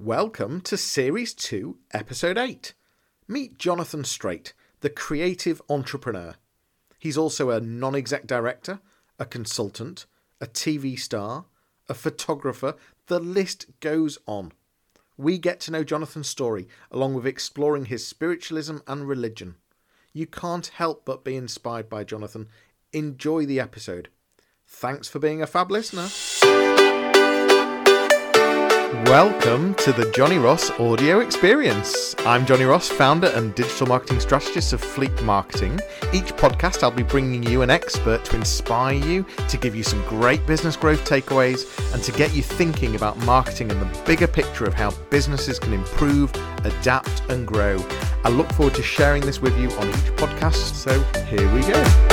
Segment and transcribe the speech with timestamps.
[0.00, 2.72] Welcome to Series 2, Episode 8.
[3.26, 6.36] Meet Jonathan Straight, the creative entrepreneur.
[7.00, 8.78] He's also a non exec director,
[9.18, 10.06] a consultant,
[10.40, 11.46] a TV star,
[11.88, 12.76] a photographer.
[13.08, 14.52] The list goes on.
[15.16, 19.56] We get to know Jonathan's story along with exploring his spiritualism and religion.
[20.12, 22.46] You can't help but be inspired by Jonathan.
[22.92, 24.10] Enjoy the episode.
[24.64, 26.06] Thanks for being a fab listener.
[28.88, 32.14] Welcome to the Johnny Ross Audio Experience.
[32.20, 35.78] I'm Johnny Ross, founder and digital marketing strategist of Fleet Marketing.
[36.14, 40.02] Each podcast, I'll be bringing you an expert to inspire you, to give you some
[40.06, 44.64] great business growth takeaways, and to get you thinking about marketing and the bigger picture
[44.64, 46.32] of how businesses can improve,
[46.64, 47.84] adapt, and grow.
[48.24, 50.72] I look forward to sharing this with you on each podcast.
[50.74, 52.07] So here we go.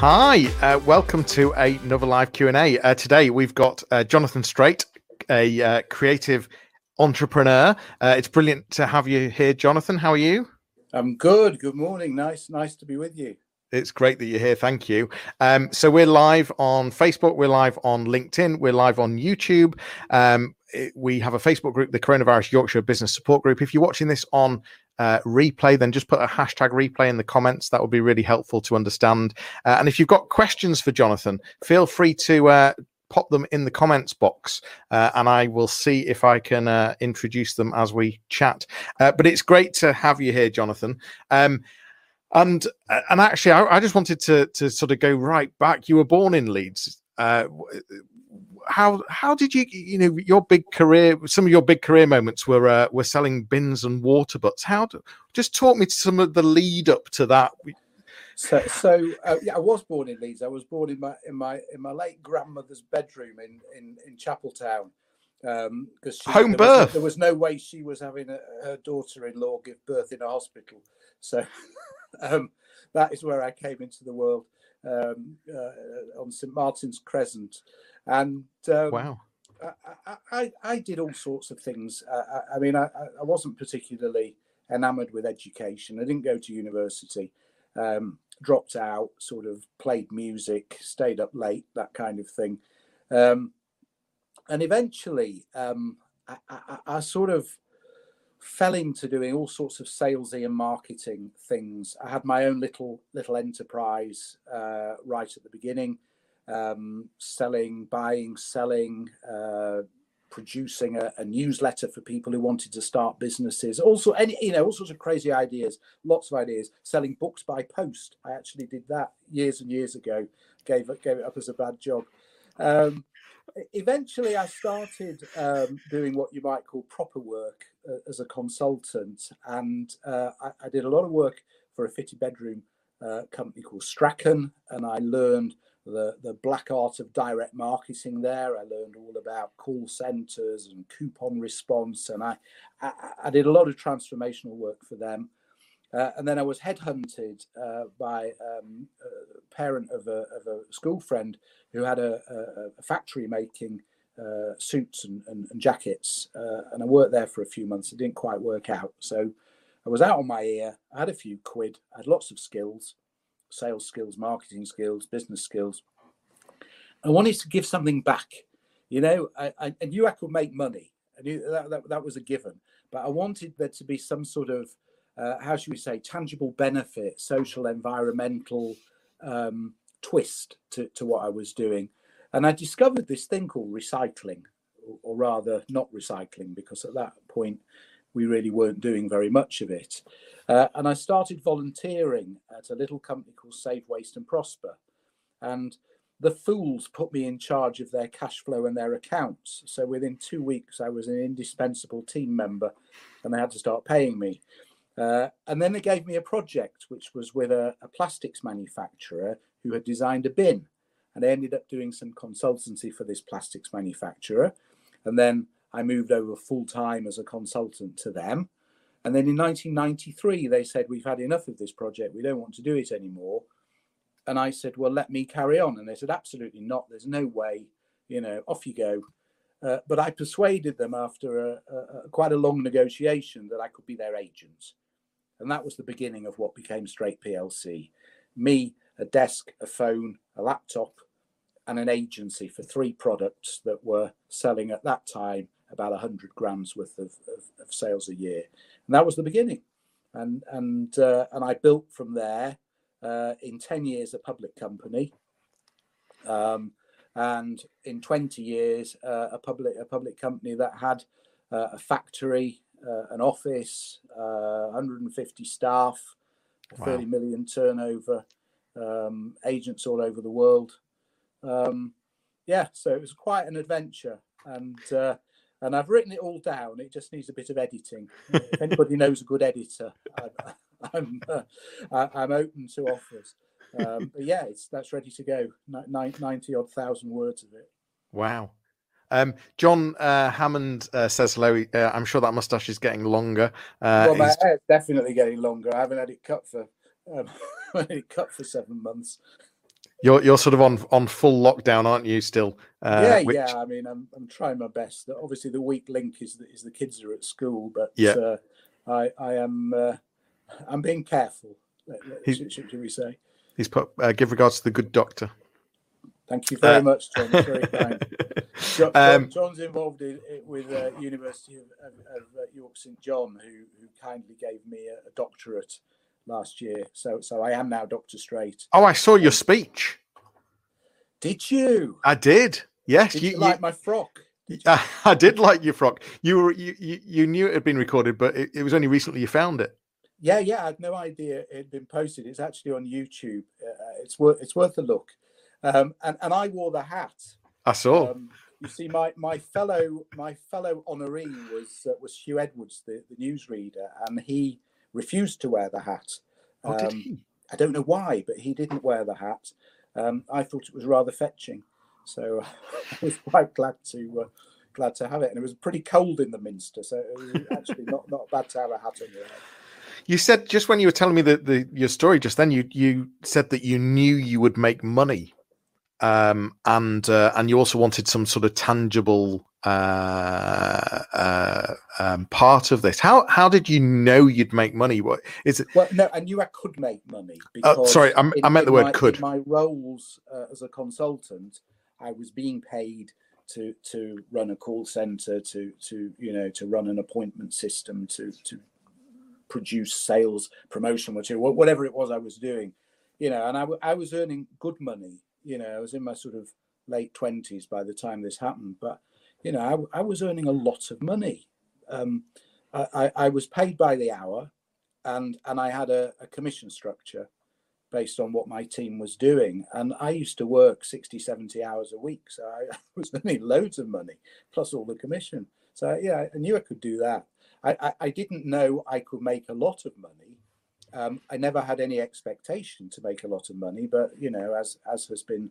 [0.00, 2.78] Hi, uh, welcome to another live Q and A.
[2.78, 4.86] Uh, today we've got uh, Jonathan Straight,
[5.28, 6.48] a uh, creative
[6.98, 7.76] entrepreneur.
[8.00, 9.98] Uh, it's brilliant to have you here, Jonathan.
[9.98, 10.48] How are you?
[10.94, 11.58] I'm good.
[11.58, 12.16] Good morning.
[12.16, 13.36] Nice, nice to be with you.
[13.72, 14.54] It's great that you're here.
[14.54, 15.10] Thank you.
[15.38, 17.36] Um, so we're live on Facebook.
[17.36, 18.58] We're live on LinkedIn.
[18.58, 19.78] We're live on YouTube.
[20.08, 23.60] Um, it- we have a Facebook group, the Coronavirus Yorkshire Business Support Group.
[23.60, 24.62] If you're watching this on
[24.98, 27.68] uh, replay, then just put a hashtag replay in the comments.
[27.68, 29.34] That would be really helpful to understand.
[29.64, 32.72] Uh, and if you've got questions for Jonathan, feel free to uh,
[33.10, 36.94] pop them in the comments box, uh, and I will see if I can uh,
[37.00, 38.64] introduce them as we chat.
[38.98, 40.98] Uh, but it's great to have you here, Jonathan.
[41.30, 41.62] Um,
[42.32, 45.88] and and actually, I, I just wanted to to sort of go right back.
[45.88, 46.99] You were born in Leeds.
[47.20, 47.46] Uh,
[48.66, 51.18] how how did you you know your big career?
[51.26, 54.62] Some of your big career moments were uh, were selling bins and water butts.
[54.62, 55.02] How do,
[55.34, 57.52] just talk me to some of the lead up to that.
[58.36, 60.40] So, so uh, yeah, I was born in Leeds.
[60.40, 64.16] I was born in my in my in my late grandmother's bedroom in in in
[64.16, 64.88] Chapeltown.
[65.46, 66.86] Um, because Home there birth.
[66.86, 70.28] Was, there was no way she was having a, her daughter-in-law give birth in a
[70.28, 70.80] hospital.
[71.20, 71.44] So
[72.22, 72.50] um,
[72.94, 74.46] that is where I came into the world
[74.84, 77.62] um, uh, on St Martin's Crescent,
[78.06, 79.20] and um, Wow.
[80.06, 82.02] I, I, I did all sorts of things.
[82.10, 82.84] I, I mean, I,
[83.20, 84.36] I- wasn't particularly
[84.72, 85.98] enamored with education.
[86.00, 87.30] I didn't go to university.
[87.76, 92.58] Um, dropped out, sort of played music, stayed up late, that kind of thing.
[93.10, 93.52] Um,
[94.48, 97.48] and eventually, um, I, I, I sort of
[98.40, 101.96] fell into doing all sorts of salesy and marketing things.
[102.02, 105.98] I had my own little little enterprise uh, right at the beginning
[106.50, 109.82] um, selling, buying, selling, uh,
[110.30, 113.80] producing a, a newsletter for people who wanted to start businesses.
[113.80, 116.70] Also, any you know, all sorts of crazy ideas, lots of ideas.
[116.82, 118.16] Selling books by post.
[118.24, 120.26] I actually did that years and years ago.
[120.64, 122.04] Gave gave it up as a bad job.
[122.58, 123.04] Um,
[123.72, 127.64] eventually, I started um, doing what you might call proper work
[128.08, 131.42] as a consultant, and uh, I, I did a lot of work
[131.74, 132.62] for a fitted bedroom
[133.04, 135.54] uh, company called Strachan, and I learned
[135.86, 138.56] the, the black art of direct marketing there.
[138.56, 142.36] I learned all about call centers and coupon response, and I,
[142.80, 142.92] I,
[143.24, 145.30] I did a lot of transformational work for them.
[145.92, 150.72] Uh, and then I was headhunted uh, by um, a parent of a, of a
[150.72, 151.36] school friend
[151.72, 153.80] who had a, a, a factory making
[154.20, 156.28] uh, suits and, and, and jackets.
[156.34, 157.92] Uh, and I worked there for a few months.
[157.92, 158.92] It didn't quite work out.
[158.98, 159.30] So
[159.86, 160.78] I was out on my ear.
[160.94, 161.78] I had a few quid.
[161.94, 162.94] I had lots of skills
[163.50, 165.82] sales skills, marketing skills, business skills.
[167.04, 168.28] I wanted to give something back.
[168.88, 170.92] You know, I, I, I knew I could make money.
[171.18, 172.54] I knew that, that, that was a given.
[172.90, 174.70] But I wanted there to be some sort of,
[175.16, 178.76] uh, how should we say, tangible benefit, social, environmental
[179.22, 181.88] um, twist to, to what I was doing.
[182.32, 184.42] And I discovered this thing called recycling,
[185.02, 187.58] or, rather, not recycling, because at that point
[188.14, 190.02] we really weren't doing very much of it.
[190.48, 194.78] Uh, and I started volunteering at a little company called Save Waste and Prosper.
[195.42, 195.76] And
[196.18, 199.62] the fools put me in charge of their cash flow and their accounts.
[199.66, 202.74] So within two weeks, I was an indispensable team member
[203.24, 204.42] and they had to start paying me.
[204.98, 209.38] Uh, and then they gave me a project, which was with a, a plastics manufacturer
[209.62, 210.66] who had designed a bin.
[211.20, 214.54] And I ended up doing some consultancy for this plastics manufacturer.
[215.04, 218.48] And then I moved over full time as a consultant to them.
[219.04, 222.14] And then in 1993, they said, We've had enough of this project.
[222.14, 223.42] We don't want to do it anymore.
[224.26, 225.78] And I said, Well, let me carry on.
[225.78, 226.86] And they said, Absolutely not.
[226.88, 227.66] There's no way.
[228.08, 229.02] You know, off you go.
[229.62, 231.76] Uh, but I persuaded them after a, a,
[232.06, 234.72] a quite a long negotiation that I could be their agent.
[235.38, 237.90] and that was the beginning of what became Straight PLC.
[238.36, 240.94] Me, a desk, a phone, a laptop,
[241.70, 246.74] and an agency for three products that were selling at that time about 100 grams
[246.74, 248.42] worth of, of, of sales a year.
[248.88, 249.62] And that was the beginning.
[250.12, 252.58] And, and, uh, and I built from there
[253.04, 255.12] uh, in 10 years a public company.
[256.26, 256.72] Um,
[257.14, 261.04] and in 20 years, uh, a public a public company that had
[261.52, 266.16] uh, a factory, uh, an office, 150 staff,
[266.78, 266.86] wow.
[266.86, 268.24] 30 million turnover,
[268.74, 270.72] um, agents all over the world.
[271.42, 271.92] Um,
[272.46, 275.16] yeah, so it was quite an adventure, and uh,
[275.62, 276.80] and I've written it all down.
[276.80, 278.08] It just needs a bit of editing.
[278.32, 280.52] if anybody knows a good editor, I,
[280.94, 281.42] I'm uh,
[282.14, 283.34] I'm open to offers.
[283.78, 285.48] Um, but yeah, it's that's ready to go.
[285.86, 287.70] Ninety odd thousand words of it.
[288.12, 288.50] Wow.
[289.12, 291.64] Um, John uh, Hammond uh, says hello.
[291.74, 293.52] Uh, I'm sure that mustache is getting longer.
[293.82, 295.74] Uh, well, my hair's definitely getting longer.
[295.74, 296.68] I haven't had it cut for
[297.12, 297.26] um,
[297.74, 299.18] had it cut for seven months.
[300.02, 302.20] You're you're sort of on on full lockdown, aren't you?
[302.20, 302.58] Still?
[302.82, 303.34] Uh, yeah, which...
[303.34, 303.54] yeah.
[303.56, 305.10] I mean, I'm I'm trying my best.
[305.22, 308.36] Obviously, the weak link is the, is the kids are at school, but yeah, uh,
[308.86, 309.74] I I am
[310.68, 311.56] I'm being careful.
[312.26, 313.18] Should, should we say?
[313.56, 315.30] He's put give regards to the good doctor.
[316.30, 317.28] Thank you very uh, much, John.
[317.28, 318.06] Very kind.
[318.76, 323.40] John, um, John's involved in, with uh, University of, of, of uh, York St John,
[323.42, 325.78] who, who kindly gave me a, a, doctorate
[326.30, 326.84] last year.
[326.92, 328.66] So so I am now Doctor Straight.
[328.72, 329.98] Oh, I saw your speech.
[331.20, 331.98] Did you?
[332.04, 332.62] I did.
[332.86, 334.20] Yes, did you, you like you, my frock.
[334.66, 336.02] I, I did like your frock.
[336.22, 338.88] You were you, you, you knew it had been recorded, but it, it was only
[338.88, 339.76] recently you found it.
[340.20, 342.26] Yeah, yeah, I had no idea it had been posted.
[342.26, 343.44] It's actually on YouTube.
[343.62, 345.10] Uh, it's worth it's worth a look.
[345.62, 347.12] Um, and, and I wore the hat.
[347.64, 348.12] I saw.
[348.12, 348.30] Um,
[348.60, 353.16] you see, my my fellow my fellow honoree was uh, was Huw Edwards, the, the
[353.16, 354.60] newsreader, and he
[354.92, 356.12] refused to wear the hat.
[356.64, 357.24] Um, oh, did he?
[357.52, 359.52] I don't know why, but he didn't wear the hat.
[359.96, 361.64] Um, I thought it was rather fetching,
[362.04, 362.44] so
[362.92, 364.28] I was quite glad to uh,
[364.72, 365.30] glad to have it.
[365.30, 368.48] And it was pretty cold in the Minster, so it was actually not not bad
[368.50, 369.32] to have a hat on your head.
[370.06, 372.64] You said just when you were telling me the, the your story just then, you
[372.70, 375.34] you said that you knew you would make money
[376.00, 382.70] um, and uh, and you also wanted some sort of tangible uh, uh, um, part
[382.70, 382.98] of this.
[382.98, 385.00] How how did you know you'd make money?
[385.00, 385.68] What is it?
[385.74, 387.38] Well, no, I knew I could make money.
[387.38, 389.20] Oh, because sorry, I, in, I meant the word my, could.
[389.20, 391.60] my roles uh, as a consultant,
[392.00, 393.12] I was being paid
[393.48, 398.06] to to run a call center, to to you know to run an appointment system,
[398.08, 398.58] to to
[399.48, 402.72] produce sales promotion, which whatever it was I was doing,
[403.18, 406.14] you know, and I, I was earning good money you know, I was in my
[406.14, 406.48] sort of
[406.88, 409.00] late twenties by the time this happened, but
[409.42, 411.46] you know, I, I was earning a lot of money.
[411.88, 412.24] Um,
[412.72, 414.52] I, I, was paid by the hour,
[415.04, 417.28] and and I had a, a, commission structure
[417.90, 419.64] based on what my team was doing.
[419.72, 423.80] And I used to work 60, 70 hours a week, so I, was earning loads
[423.80, 424.18] of money
[424.52, 425.46] plus all the commission.
[425.74, 427.26] So yeah, I knew I could do that.
[427.64, 430.38] I, I, I didn't know I could make a lot of money
[430.92, 434.54] um, I never had any expectation to make a lot of money, but you know,
[434.54, 435.50] as as has been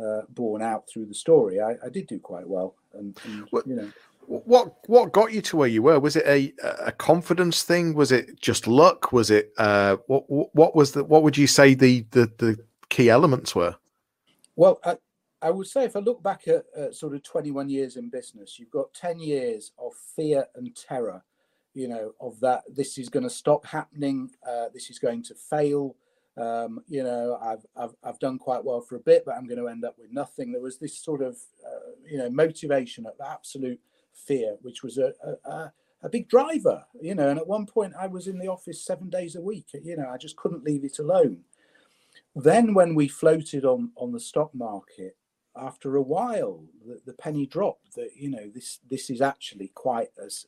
[0.00, 2.74] uh, borne out through the story, I, I did do quite well.
[2.94, 3.90] And, and what, you know,
[4.26, 6.00] what what got you to where you were?
[6.00, 6.52] Was it a
[6.84, 7.94] a confidence thing?
[7.94, 9.12] Was it just luck?
[9.12, 13.08] Was it uh, what what was the what would you say the the, the key
[13.08, 13.76] elements were?
[14.56, 14.96] Well, I,
[15.42, 18.58] I would say if I look back at, at sort of 21 years in business,
[18.58, 21.22] you've got 10 years of fear and terror
[21.76, 25.34] you know, of that this is going to stop happening, uh, this is going to
[25.34, 25.94] fail.
[26.36, 29.58] Um, you know, I've, I've I've done quite well for a bit, but I'm going
[29.58, 30.52] to end up with nothing.
[30.52, 33.80] There was this sort of uh, you know motivation at absolute
[34.12, 35.12] fear, which was a,
[35.44, 36.84] a, a big driver.
[37.00, 39.68] You know, and at one point I was in the office seven days a week.
[39.72, 41.40] You know, I just couldn't leave it alone.
[42.34, 45.16] Then when we floated on on the stock market,
[45.56, 47.94] after a while, the, the penny dropped.
[47.94, 50.46] That you know this this is actually quite as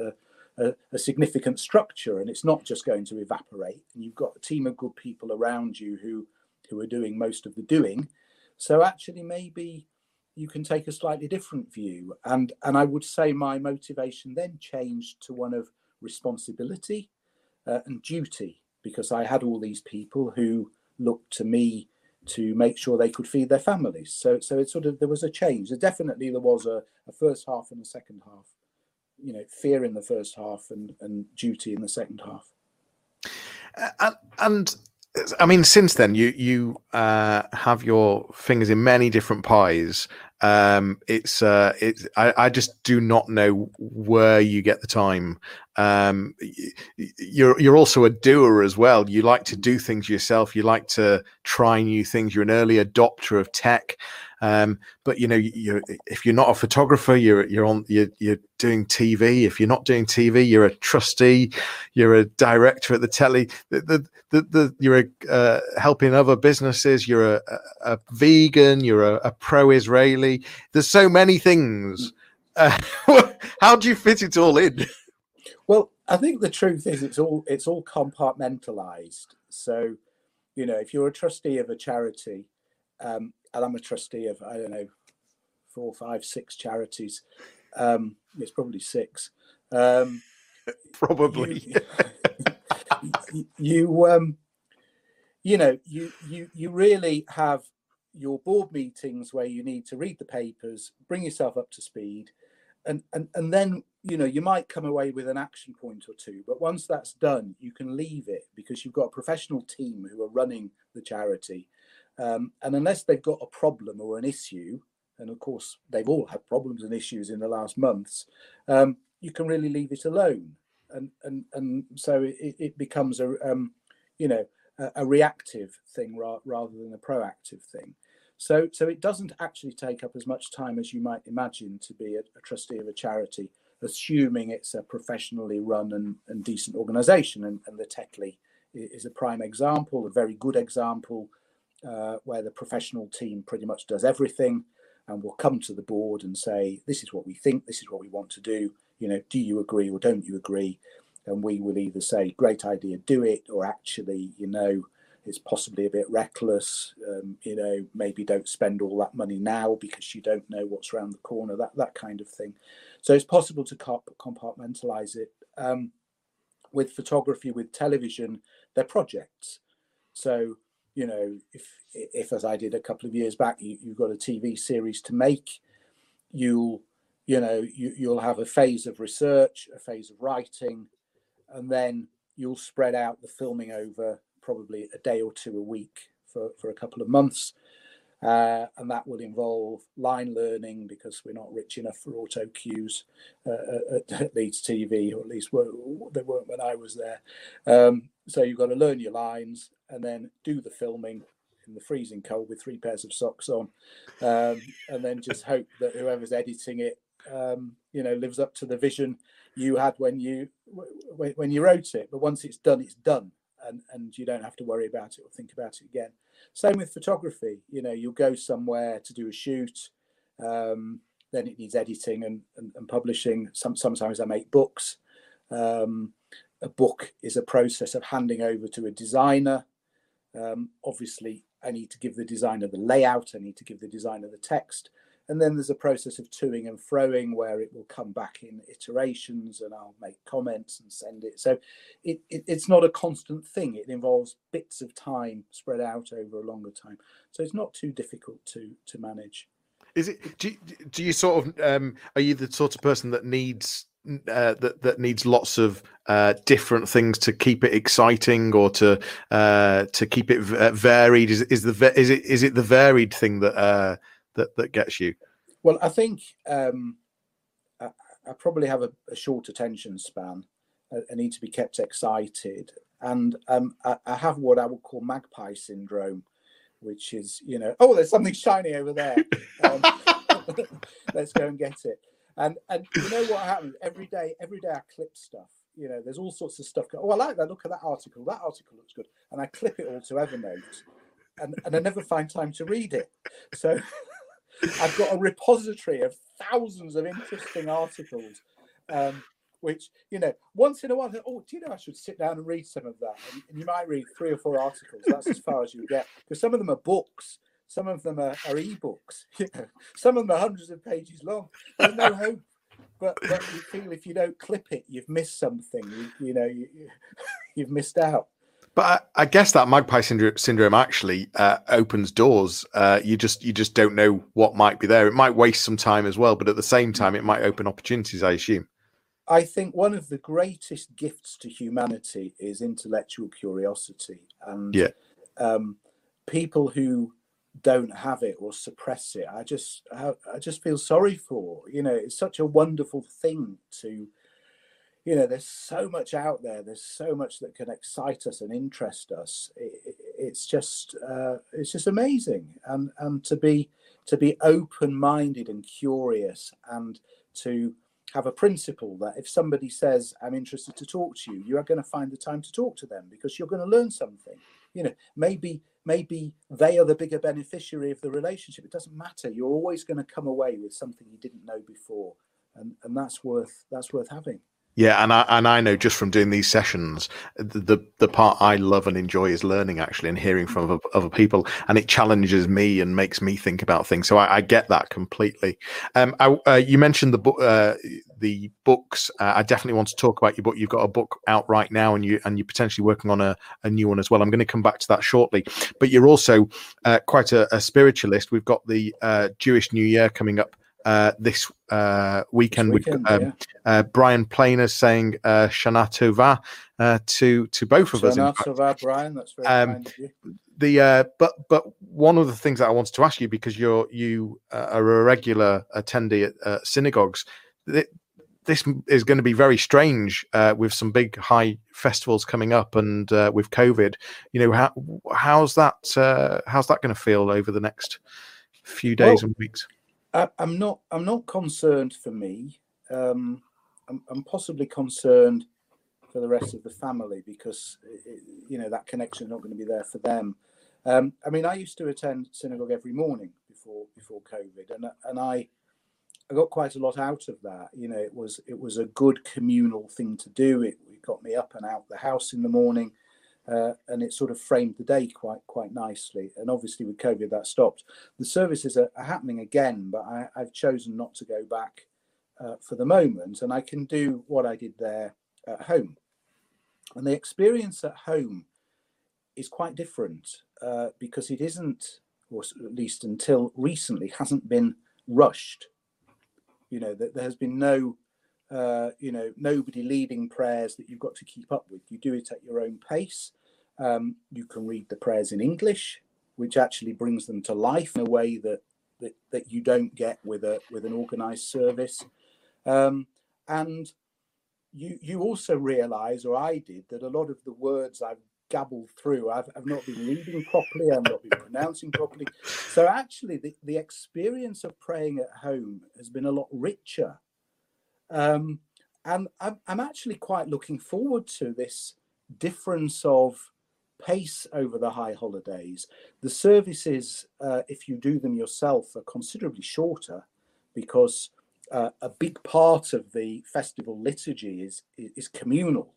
[0.00, 0.12] a, a,
[0.58, 4.40] a, a, significant structure and it's not just going to evaporate and you've got a
[4.40, 6.26] team of good people around you who
[6.70, 8.08] who are doing most of the doing.
[8.56, 9.86] So actually maybe
[10.34, 14.58] you can take a slightly different view and and i would say my motivation then
[14.60, 15.68] changed to one of
[16.02, 17.10] responsibility
[17.66, 21.88] uh, and duty because i had all these people who looked to me
[22.26, 24.12] to make sure they could feed their families.
[24.12, 25.68] So so it sort of there was a change.
[25.68, 28.46] There definitely there was a, a first half and a second half
[29.22, 32.50] you know fear in the first half and and duty in the second half.
[34.00, 34.76] And, and
[35.40, 40.08] I mean, since then you you uh, have your fingers in many different pies.
[40.42, 45.38] Um, it's uh, it's I, I just do not know where you get the time.
[45.76, 46.34] Um,
[47.18, 49.08] you're you're also a doer as well.
[49.08, 50.56] You like to do things yourself.
[50.56, 52.34] You like to try new things.
[52.34, 53.96] You're an early adopter of tech.
[54.42, 58.38] Um, but you know, you if you're not a photographer, you're you're on you're, you're
[58.58, 59.44] doing TV.
[59.44, 61.52] If you're not doing TV, you're a trustee,
[61.94, 63.52] you're a director at the Tetley.
[63.70, 67.08] The, the, the, the you're a, uh, helping other businesses.
[67.08, 68.84] You're a, a, a vegan.
[68.84, 70.44] You're a, a pro-Israeli.
[70.72, 72.12] There's so many things.
[72.56, 72.78] Uh,
[73.60, 74.86] how do you fit it all in?
[76.08, 79.28] I think the truth is it's all it's all compartmentalized.
[79.48, 79.96] So,
[80.54, 82.46] you know, if you're a trustee of a charity,
[83.00, 84.88] um, and I'm a trustee of I don't know
[85.68, 87.22] four, five, six charities.
[87.76, 89.30] Um, it's probably six.
[89.72, 90.22] Um,
[90.92, 91.74] probably.
[93.32, 94.36] You, you, um,
[95.42, 97.64] you know, you you you really have
[98.12, 102.30] your board meetings where you need to read the papers, bring yourself up to speed,
[102.86, 106.14] and and and then you know you might come away with an action point or
[106.14, 106.44] two.
[106.46, 110.22] But once that's done, you can leave it because you've got a professional team who
[110.24, 111.66] are running the charity
[112.18, 114.80] um, and unless they've got a problem or an issue,
[115.18, 118.26] and of course they've all had problems and issues in the last months,
[118.68, 120.52] um, you can really leave it alone.
[120.90, 123.72] And and and so it, it becomes a um,
[124.18, 124.46] you know
[124.78, 127.94] a, a reactive thing ra- rather than a proactive thing.
[128.38, 131.94] So so it doesn't actually take up as much time as you might imagine to
[131.94, 133.50] be a, a trustee of a charity,
[133.82, 137.44] assuming it's a professionally run and, and decent organisation.
[137.44, 138.38] And, and the Tetley
[138.74, 141.28] is a prime example, a very good example
[141.86, 144.64] uh, where the professional team pretty much does everything
[145.08, 147.90] and will come to the board and say, this is what we think, this is
[147.90, 148.72] what we want to do.
[148.98, 150.78] You know, do you agree or don't you agree?
[151.26, 154.82] And we will either say, great idea, do it, or actually, you know,
[155.26, 156.94] it's possibly a bit reckless.
[157.06, 160.94] Um, you know, maybe don't spend all that money now because you don't know what's
[160.94, 161.56] around the corner.
[161.56, 162.54] That that kind of thing.
[163.06, 165.30] So it's possible to compartmentalize it.
[165.56, 165.92] Um,
[166.72, 168.40] with photography, with television,
[168.74, 169.60] they're projects.
[170.12, 170.56] So
[170.96, 174.10] you know, if if as I did a couple of years back, you, you've got
[174.10, 175.48] a TV series to make,
[176.32, 176.82] you'll
[177.26, 180.88] you know you, you'll have a phase of research, a phase of writing,
[181.54, 186.08] and then you'll spread out the filming over probably a day or two a week
[186.26, 187.52] for, for a couple of months.
[188.26, 193.04] Uh, and that will involve line learning because we're not rich enough for auto cues
[193.46, 197.20] uh, at, at, Leeds TV, or at least they weren't when I was there.
[197.66, 201.22] Um, so you've got to learn your lines and then do the filming
[201.68, 203.68] in the freezing cold with three pairs of socks on,
[204.20, 206.98] um, and then just hope that whoever's editing it,
[207.32, 209.18] um, you know, lives up to the vision
[209.54, 210.48] you had when you
[211.16, 212.08] when you wrote it.
[212.10, 213.30] But once it's done, it's done,
[213.64, 216.10] and and you don't have to worry about it or think about it again.
[216.54, 217.62] Same with photography.
[217.70, 219.90] You know, you'll go somewhere to do a shoot.
[220.44, 221.00] Um,
[221.32, 223.50] then it needs editing and, and, and publishing.
[223.52, 224.96] Some, sometimes I make books.
[225.50, 226.12] Um,
[226.62, 229.66] a book is a process of handing over to a designer
[230.36, 233.88] um, obviously, I need to give the designer the layout, I need to give the
[233.88, 234.90] designer the text.
[235.28, 238.60] And then there's a process of toing and froing where it will come back in
[238.68, 241.40] iterations and I'll make comments and send it.
[241.40, 241.58] So
[242.04, 243.74] it, it, it's not a constant thing.
[243.74, 246.98] It involves bits of time spread out over a longer time.
[247.32, 249.48] So it's not too difficult to to manage.
[249.94, 250.38] Is it?
[250.38, 250.56] Do you,
[250.90, 253.86] do you sort of um, are you the sort of person that needs
[254.28, 259.00] uh, that that needs lots of uh, different things to keep it exciting or to
[259.30, 261.30] uh, to keep it v- uh, varied?
[261.30, 263.96] Is is the is it is it the varied thing that uh,
[264.36, 265.14] that that gets you?
[265.62, 266.96] Well, I think um,
[267.80, 267.86] I,
[268.28, 270.44] I, probably have a, a, short attention span.
[270.92, 274.82] I, I, need to be kept excited, and um, I, I have what I would
[274.82, 276.22] call magpie syndrome,
[276.80, 279.16] which is you know, oh, there's something shiny over there.
[279.64, 279.82] Um,
[281.14, 282.00] let's go and get it.
[282.36, 284.34] And and you know what happens every day?
[284.40, 285.50] Every day I clip stuff.
[285.74, 286.86] You know, there's all sorts of stuff.
[286.94, 287.48] Oh, I like that.
[287.48, 288.24] Look at that article.
[288.24, 289.06] That article looks good.
[289.32, 290.82] And I clip it all to Evernote,
[291.40, 293.10] and and I never find time to read it.
[293.54, 293.78] So
[294.62, 296.14] I've got a repository of
[296.50, 298.42] thousands of interesting articles.
[298.88, 299.22] Um,
[299.62, 302.36] which you know once in a while oh do you know i should sit down
[302.36, 305.26] and read some of that and, and you might read three or four articles that's
[305.26, 308.34] as far as you get because some of them are books some of them are,
[308.48, 309.26] are e-books.
[309.38, 311.48] You know, some of them are hundreds of pages long.
[311.78, 312.40] There's no hope.
[312.98, 315.82] But, but you feel if you don't clip it, you've missed something.
[315.84, 316.68] You, you know, you,
[317.54, 318.28] you've missed out.
[318.76, 322.62] But I, I, guess that magpie syndrome actually uh, opens doors.
[322.74, 325.06] Uh, you just you just don't know what might be there.
[325.06, 327.66] It might waste some time as well, but at the same time, it might open
[327.66, 328.22] opportunities.
[328.22, 328.68] I assume.
[329.28, 334.88] I think one of the greatest gifts to humanity is intellectual curiosity, and yeah.
[335.38, 335.76] um,
[336.26, 337.14] people who
[337.62, 339.24] don't have it or suppress it.
[339.32, 341.62] I just I, I just feel sorry for.
[341.72, 344.06] You know, it's such a wonderful thing to
[345.06, 348.52] you know there's so much out there there's so much that can excite us and
[348.52, 349.50] interest us.
[349.56, 352.48] It, it's just uh, it's just amazing.
[352.66, 353.70] And and to be
[354.06, 356.98] to be open minded and curious and
[357.34, 357.72] to
[358.14, 361.64] have a principle that if somebody says i'm interested to talk to you you are
[361.64, 364.34] going to find the time to talk to them because you're going to learn something.
[364.74, 368.64] You know maybe maybe they are the bigger beneficiary of the relationship.
[368.64, 369.30] It doesn't matter.
[369.30, 372.14] You're always going to come away with something you didn't know before.
[372.56, 374.40] And and that's worth that's worth having
[374.76, 378.56] yeah, and I and I know just from doing these sessions, the the, part I
[378.56, 382.46] love and enjoy is learning actually and hearing from other, other people, and it challenges
[382.46, 384.06] me and makes me think about things.
[384.06, 385.58] So I, I get that completely.
[385.94, 387.74] Um, I, uh, you mentioned the book, uh,
[388.18, 389.10] the books.
[389.18, 390.56] Uh, I definitely want to talk about your book.
[390.58, 393.34] You've got a book out right now, and you and you're potentially working on a,
[393.64, 394.20] a new one as well.
[394.20, 395.42] I'm going to come back to that shortly.
[395.80, 396.50] But you're also
[396.84, 398.30] uh, quite a, a, spiritualist.
[398.30, 400.54] We've got the uh, Jewish New Year coming up
[400.86, 402.70] uh, this uh, weekend.
[402.70, 403.32] This weekend um, yeah.
[403.64, 406.38] uh, Brian Planer saying uh, Shana Tova
[406.78, 408.36] uh, to to both of Shana us.
[408.36, 409.14] Shana Tova, Brian.
[409.14, 410.10] That's very um, kind of you.
[410.58, 413.58] The uh, but but one of the things that I wanted to ask you because
[413.58, 417.26] you're you uh, are a regular attendee at synagogues.
[417.68, 417.88] Th-
[418.46, 422.76] this is going to be very strange uh, with some big high festivals coming up
[422.76, 423.96] and uh, with COVID.
[424.32, 424.72] You know, how
[425.12, 427.98] how's that uh, how's that going to feel over the next
[428.62, 429.66] few days well, and weeks?
[430.16, 430.80] I, am not.
[430.90, 432.58] I'm not concerned for me.
[432.90, 433.42] Um,
[433.88, 435.44] I'm, I'm, possibly concerned
[436.10, 439.52] for the rest of the family because it, you know that connection is not going
[439.52, 440.36] to be there for them.
[440.86, 445.18] Um, I mean, I used to attend synagogue every morning before before COVID, and and
[445.18, 445.48] I
[446.30, 447.68] I got quite a lot out of that.
[447.74, 450.62] You know, it was it was a good communal thing to do.
[450.62, 452.92] It, it got me up and out the house in the morning
[453.48, 456.32] uh, and it sort of framed the day quite quite nicely.
[456.36, 457.84] And obviously with COVID that stopped.
[458.18, 461.82] The services are, are happening again, but I, have chosen not to go back
[462.40, 465.14] uh, for the moment, and I can do what I did there
[465.46, 465.96] at home.
[466.94, 468.46] And the experience at home
[469.36, 472.00] is quite different uh, because it isn't,
[472.30, 475.66] or at least until recently, hasn't been rushed.
[476.70, 477.96] You know that there has been no
[478.50, 481.80] uh, you know, nobody leading prayers that you've got to keep up with.
[481.88, 483.32] You do it at your own pace.
[483.78, 486.00] Um, you can read the prayers in English,
[486.36, 488.60] which actually brings them to life in a way that
[489.00, 492.04] that, that you don't get with a with an organized service.
[492.64, 493.06] Um,
[493.48, 493.92] and
[494.72, 498.90] you you also realize, or I did, that a lot of the words I've gabbled
[498.90, 502.26] through, I've, I've not been reading properly, I've not been pronouncing properly.
[502.44, 507.18] So actually, the, the experience of praying at home has been a lot richer.
[508.10, 508.60] Um,
[509.04, 511.94] and I'm, actually quite looking forward to this
[512.38, 513.38] difference of
[514.04, 515.86] pace over the high holidays.
[516.22, 520.26] The services, uh, if you do them yourself, are considerably shorter
[520.74, 521.30] because
[521.70, 525.94] uh, a big part of the festival liturgy is is communal,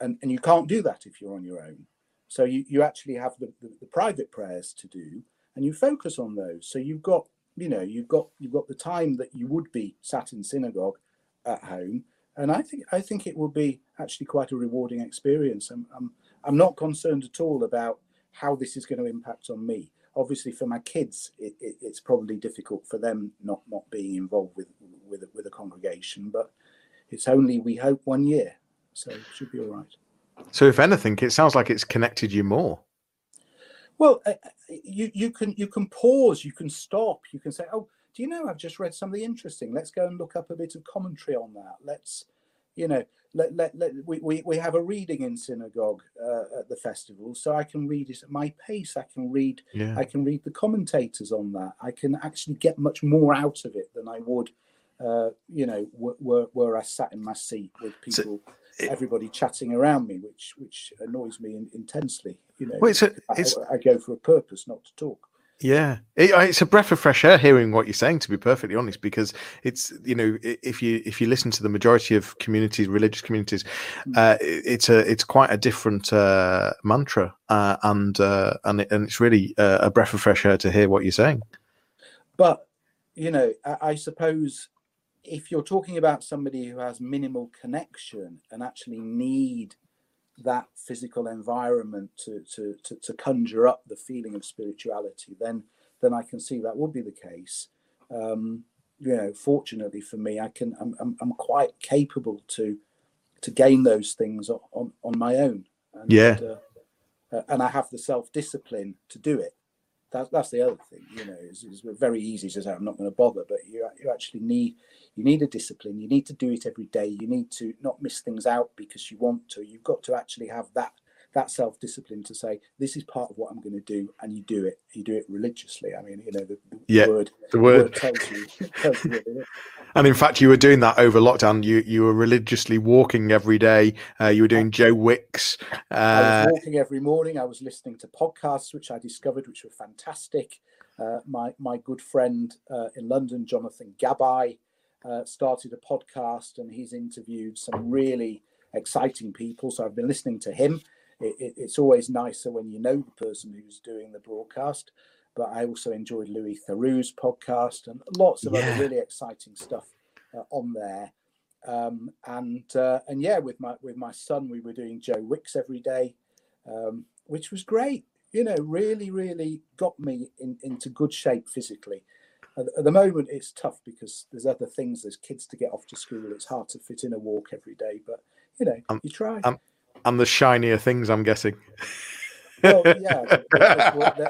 [0.00, 1.86] and and you can't do that if you're on your own.
[2.28, 5.22] So you you actually have the, the, the private prayers to do,
[5.56, 6.68] and you focus on those.
[6.70, 7.26] So you've got
[7.56, 10.98] you know you've got you've got the time that you would be sat in synagogue
[11.46, 12.04] at home,
[12.36, 15.70] and I think I think it will be actually quite a rewarding experience.
[15.70, 16.12] I'm, I'm
[16.44, 18.00] I'm not concerned at all about
[18.32, 19.92] how this is going to impact on me.
[20.16, 24.56] Obviously, for my kids, it, it, it's probably difficult for them not not being involved
[24.56, 24.68] with
[25.08, 26.52] with with a congregation, but
[27.10, 28.54] it's only we hope one year,
[28.92, 29.96] so it should be all right.
[30.50, 32.80] So, if anything, it sounds like it's connected you more.
[33.98, 37.64] Well, uh, uh, you you can you can pause, you can stop, you can say,
[37.72, 39.72] "Oh, do you know I've just read something interesting?
[39.74, 41.76] Let's go and look up a bit of commentary on that.
[41.84, 42.24] Let's,
[42.76, 46.68] you know, let, let, let we, we, we have a reading in synagogue uh, at
[46.68, 49.94] the festival so i can read it at my pace i can read yeah.
[49.98, 53.74] i can read the commentators on that i can actually get much more out of
[53.74, 54.50] it than i would
[55.04, 58.40] uh, you know were, were i sat in my seat with people
[58.78, 63.02] so everybody chatting around me which which annoys me in, intensely you know well, it's
[63.02, 65.28] a, it's, I, I go for a purpose not to talk
[65.64, 68.18] yeah, it, it's a breath of fresh air hearing what you're saying.
[68.18, 71.70] To be perfectly honest, because it's you know if you if you listen to the
[71.70, 73.64] majority of communities, religious communities,
[74.06, 74.14] mm.
[74.14, 79.04] uh, it's a it's quite a different uh, mantra, uh, and uh, and it, and
[79.04, 81.40] it's really uh, a breath of fresh air to hear what you're saying.
[82.36, 82.68] But
[83.14, 84.68] you know, I, I suppose
[85.24, 89.76] if you're talking about somebody who has minimal connection and actually need
[90.38, 95.62] that physical environment to, to, to, to, conjure up the feeling of spirituality, then
[96.02, 97.68] then I can see that would be the case.
[98.10, 98.64] Um,
[98.98, 102.78] you know, fortunately for me, I can I'm, I'm, I'm, quite capable to
[103.42, 105.66] to gain those things on, on my own.
[105.94, 106.38] And, yeah.
[106.42, 109.54] Uh, uh, and I have the self discipline to do it.
[110.14, 111.04] That's that's the other thing.
[111.10, 113.86] You know, it's, it's very easy to say I'm not going to bother, but you
[114.02, 114.76] you actually need
[115.16, 116.00] you need a discipline.
[116.00, 117.06] You need to do it every day.
[117.06, 119.66] You need to not miss things out because you want to.
[119.66, 120.92] You've got to actually have that
[121.34, 124.32] that self discipline to say this is part of what I'm going to do, and
[124.32, 124.80] you do it.
[124.92, 125.90] You do it religiously.
[125.98, 128.46] I mean, you know, the, the yeah, word the word, the word tells you.
[128.76, 129.44] tells you
[129.94, 131.62] and in fact, you were doing that over lockdown.
[131.62, 133.94] You you were religiously walking every day.
[134.20, 135.56] Uh, you were doing Joe Wicks.
[135.90, 137.38] Uh, I was walking every morning.
[137.38, 140.60] I was listening to podcasts, which I discovered, which were fantastic.
[140.98, 144.58] Uh, my my good friend uh, in London, Jonathan Gabay,
[145.04, 148.42] uh, started a podcast, and he's interviewed some really
[148.74, 149.70] exciting people.
[149.70, 150.80] So I've been listening to him.
[151.20, 154.90] It, it, it's always nicer when you know the person who's doing the broadcast
[155.34, 158.60] but I also enjoyed Louis Theroux's podcast and lots of yeah.
[158.60, 159.86] other really exciting stuff
[160.36, 161.12] uh, on there.
[161.66, 165.56] Um, and uh, and yeah, with my with my son, we were doing Joe Wicks
[165.56, 166.14] every day,
[166.70, 168.04] um, which was great.
[168.32, 172.02] You know, really, really got me in, into good shape physically.
[172.58, 175.02] At, at, the moment, it's tough because there's other things.
[175.02, 176.32] There's kids to get off to school.
[176.32, 178.22] It's hard to fit in a walk every day, but
[178.58, 179.40] you know, um, you try.
[179.44, 179.58] Um,
[180.04, 181.56] and the shinier things, I'm guessing.
[182.62, 183.38] well, yeah,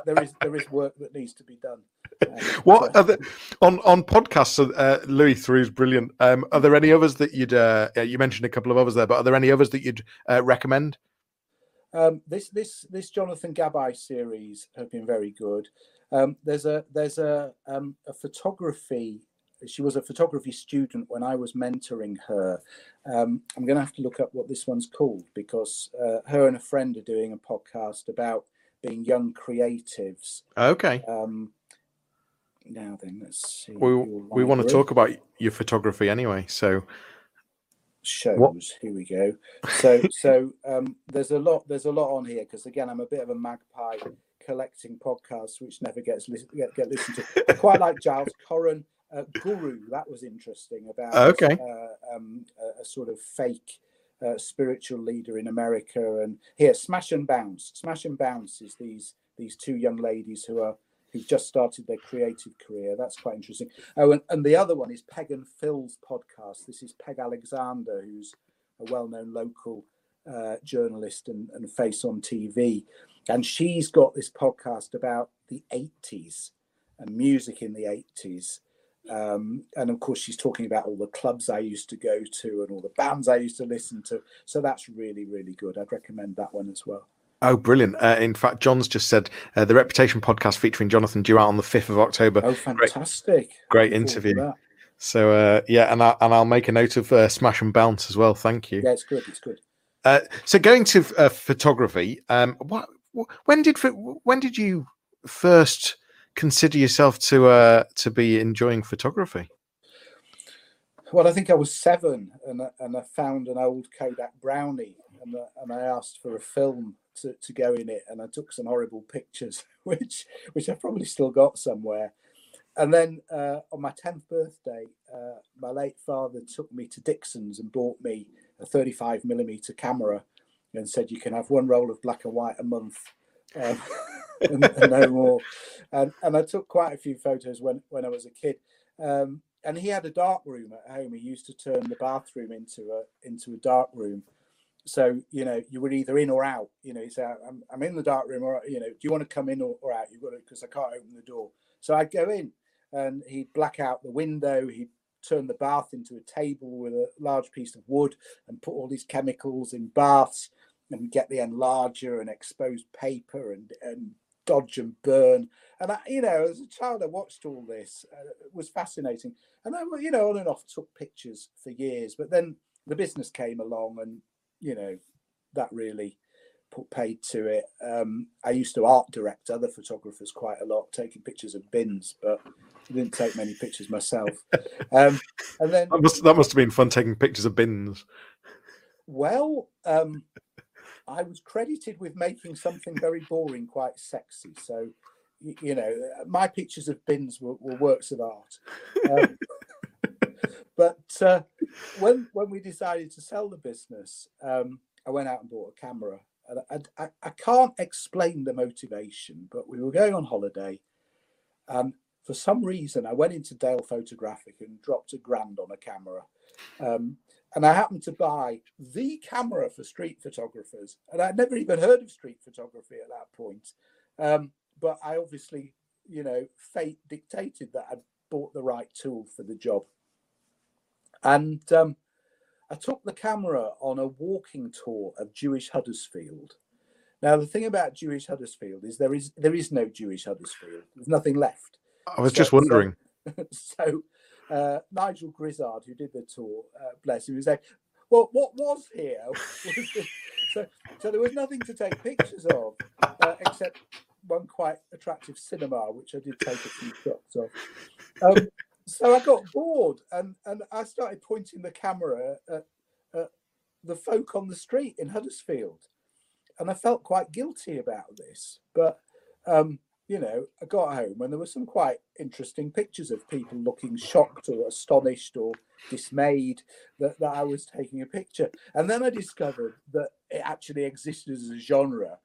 [0.07, 1.81] there, is there is work that needs to be done.
[2.27, 3.03] Um, what so.
[3.03, 3.19] there,
[3.61, 4.73] on on podcasts?
[4.77, 6.13] Uh, Louis is brilliant.
[6.21, 9.07] Um, are there any others that you'd uh, you mentioned a couple of others there,
[9.07, 10.99] but are there any others that you'd uh, recommend?
[11.93, 15.69] Um, this this this Jonathan Gabay series have been very good.
[16.11, 19.23] Um, there's a there's a um, a photography
[19.67, 22.61] she was a photography student when I was mentoring her.
[23.07, 26.49] Um, I'm going to have to look up what this one's called because uh, her
[26.49, 28.45] and a friend are doing a podcast about
[28.83, 30.43] being young creatives.
[30.57, 31.03] Okay.
[31.09, 31.53] Um,
[32.67, 33.73] now then, let's see.
[33.73, 36.83] We we want to talk about your photography anyway, so
[38.03, 38.39] shows.
[38.39, 38.57] What?
[38.81, 39.33] Here we go.
[39.69, 43.07] So so um, there's a lot there's a lot on here because again I'm a
[43.07, 43.99] bit of a magpie
[44.45, 47.45] collecting podcasts which never gets li- get, get listened to.
[47.49, 48.85] I quite like Giles Coren
[49.17, 49.81] uh, Guru.
[49.91, 51.57] That was interesting about okay.
[51.61, 53.81] Uh, um, a, a, sort of fake
[54.25, 56.21] uh, spiritual leader in America.
[56.21, 57.73] And here, Smash and Bounce.
[57.75, 60.77] Smash and Bounce is these these two young ladies who are
[61.13, 62.97] who just started their creative career.
[62.99, 63.71] That's quite interesting.
[63.97, 66.67] Oh, and, and the other one is Peg and Phil's podcast.
[66.67, 68.35] This is Peg Alexander, who's
[68.81, 69.85] a well-known local
[70.29, 72.85] uh, journalist and, and face on TV.
[73.29, 76.51] And she's got this podcast about the 80s
[76.99, 78.59] and music in the 80s.
[79.11, 82.63] Um, and of course, she's talking about all the clubs I used to go to
[82.63, 84.23] and all the bands I used to listen to.
[84.47, 85.77] So that's really, really good.
[85.79, 87.09] I'd recommend that one as well.
[87.43, 87.97] Oh, brilliant.
[87.97, 91.59] Uh, in fact, John's just said uh, the Reputation podcast featuring Jonathan due out on
[91.59, 92.41] the 5th of October.
[92.43, 93.51] Oh, fantastic.
[93.69, 94.53] Great, great interview.
[94.97, 98.09] So, uh, yeah, and, I, and I'll make a note of uh, Smash and Bounce
[98.09, 98.35] as well.
[98.35, 98.81] Thank you.
[98.83, 99.25] Yeah, it's good.
[99.29, 99.61] It's good.
[100.05, 102.89] Uh, so, going to uh, photography, um, what,
[103.45, 103.77] when did
[104.25, 104.87] when did you
[105.27, 105.97] first
[106.35, 109.49] consider yourself to uh, to be enjoying photography?
[111.13, 115.35] Well, I think I was seven, and and I found an old Kodak Brownie, and
[115.35, 118.53] uh, and I asked for a film to, to go in it, and I took
[118.53, 122.13] some horrible pictures, which which I've probably still got somewhere.
[122.77, 127.61] And then uh, on my tenth birthday, uh, my late father took me to Dixon's
[127.61, 128.27] and bought me
[128.59, 130.25] a thirty-five millimeter camera,
[130.75, 132.97] and said you can have one roll of black and white a month.
[133.55, 133.81] Um,
[134.41, 135.41] and, no more.
[135.93, 138.57] And, and I took quite a few photos when, when I was a kid.
[139.03, 141.15] Um, and he had a dark room at home.
[141.15, 144.23] He used to turn the bathroom into a into a dark room.
[144.87, 146.69] So you know you were either in or out.
[146.83, 149.11] You know, he said, "I'm, I'm in the dark room," or you know, "Do you
[149.11, 151.23] want to come in or, or out?" You've got to because I can't open the
[151.23, 151.51] door.
[151.81, 152.53] So I'd go in,
[152.93, 154.69] and he'd black out the window.
[154.69, 154.91] He'd
[155.27, 158.17] turn the bath into a table with a large piece of wood
[158.47, 160.51] and put all these chemicals in baths
[160.91, 164.11] and get the enlarger and exposed paper and and
[164.47, 165.49] dodge and burn.
[165.81, 168.05] And I, you know, as a child, I watched all this.
[168.13, 172.15] Uh, it was fascinating, and I, you know, on and off took pictures for years.
[172.15, 174.21] But then the business came along, and
[174.61, 174.97] you know,
[175.55, 176.17] that really
[176.71, 177.65] put paid to it.
[177.83, 182.17] Um, I used to art direct other photographers quite a lot, taking pictures of bins,
[182.23, 184.31] but I didn't take many pictures myself.
[184.93, 185.19] Um,
[185.59, 188.05] and then that must that must have been fun taking pictures of bins.
[189.07, 190.23] Well, um,
[191.07, 194.55] I was credited with making something very boring quite sexy.
[194.63, 194.89] So,
[195.41, 195.93] you, know,
[196.27, 198.59] my pictures of bins were, were works of art.
[199.11, 199.39] Um,
[200.77, 201.43] but uh,
[201.99, 205.81] when when we decided to sell the business, um, I went out and bought a
[205.81, 206.21] camera.
[206.49, 210.79] And I, I, I, can't explain the motivation, but we were going on holiday,
[211.69, 215.77] and for some reason, I went into Dale Photographic and dropped a grand on a
[215.77, 216.23] camera.
[216.81, 217.19] Um,
[217.55, 222.03] and I happened to buy the camera for street photographers, and I'd never even heard
[222.03, 223.73] of street photography at that point.
[224.19, 225.73] Um, but I obviously,
[226.09, 229.85] you know, fate dictated that I'd bought the right tool for the job.
[231.23, 231.97] And um,
[232.71, 236.55] I took the camera on a walking tour of Jewish Huddersfield.
[237.23, 240.83] Now, the thing about Jewish Huddersfield is there is there is no Jewish Huddersfield.
[240.95, 241.79] There's nothing left.
[242.17, 242.95] I was so, just wondering.
[243.27, 244.03] So, so
[244.51, 247.63] uh, Nigel Grizzard, who did the tour, uh, bless him, was like,
[248.11, 249.41] "Well, what was here?" Was
[250.55, 250.67] so,
[250.99, 253.79] so there was nothing to take pictures of uh, except
[254.27, 257.51] one quite attractive cinema, which I did take a few shots of.
[258.23, 258.49] Um,
[258.87, 262.67] so I got bored and, and I started pointing the camera at,
[263.15, 263.31] at
[263.83, 265.81] the folk on the street in Huddersfield.
[266.59, 268.61] And I felt quite guilty about this.
[268.75, 269.01] But,
[269.47, 273.59] um, you know, I got home and there were some quite interesting pictures of people
[273.59, 275.53] looking shocked or astonished or
[275.91, 276.63] dismayed
[276.99, 278.51] that, that I was taking a picture.
[278.75, 282.19] And then I discovered that it actually existed as a genre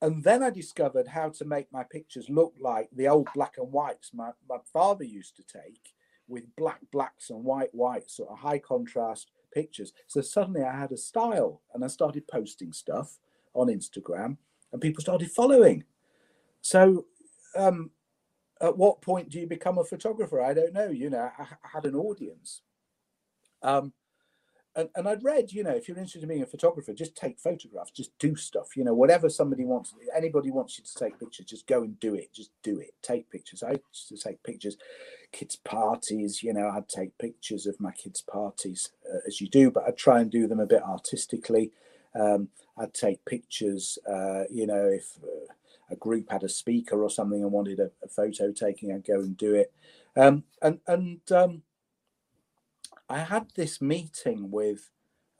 [0.00, 3.72] and then I discovered how to make my pictures look like the old black and
[3.72, 5.94] whites my, my father used to take
[6.28, 9.92] with black blacks and white whites, sort of high contrast pictures.
[10.06, 13.18] So suddenly I had a style and I started posting stuff
[13.54, 14.36] on Instagram
[14.72, 15.84] and people started following.
[16.60, 17.06] So
[17.56, 17.90] um,
[18.60, 20.42] at what point do you become a photographer?
[20.42, 20.88] I don't know.
[20.90, 22.62] You know, I, I had an audience.
[23.62, 23.92] Um,
[24.76, 27.40] and, and I'd read, you know, if you're interested in being a photographer, just take
[27.40, 31.46] photographs, just do stuff, you know, whatever somebody wants, anybody wants you to take pictures,
[31.46, 33.64] just go and do it, just do it, take pictures.
[33.64, 34.76] I used to take pictures,
[35.32, 39.72] kids' parties, you know, I'd take pictures of my kids' parties uh, as you do,
[39.72, 41.72] but I'd try and do them a bit artistically.
[42.14, 45.52] Um, I'd take pictures, uh, you know, if uh,
[45.90, 49.20] a group had a speaker or something and wanted a, a photo taking, I'd go
[49.20, 49.72] and do it.
[50.16, 51.62] Um, and and um,
[53.08, 54.90] I had this meeting with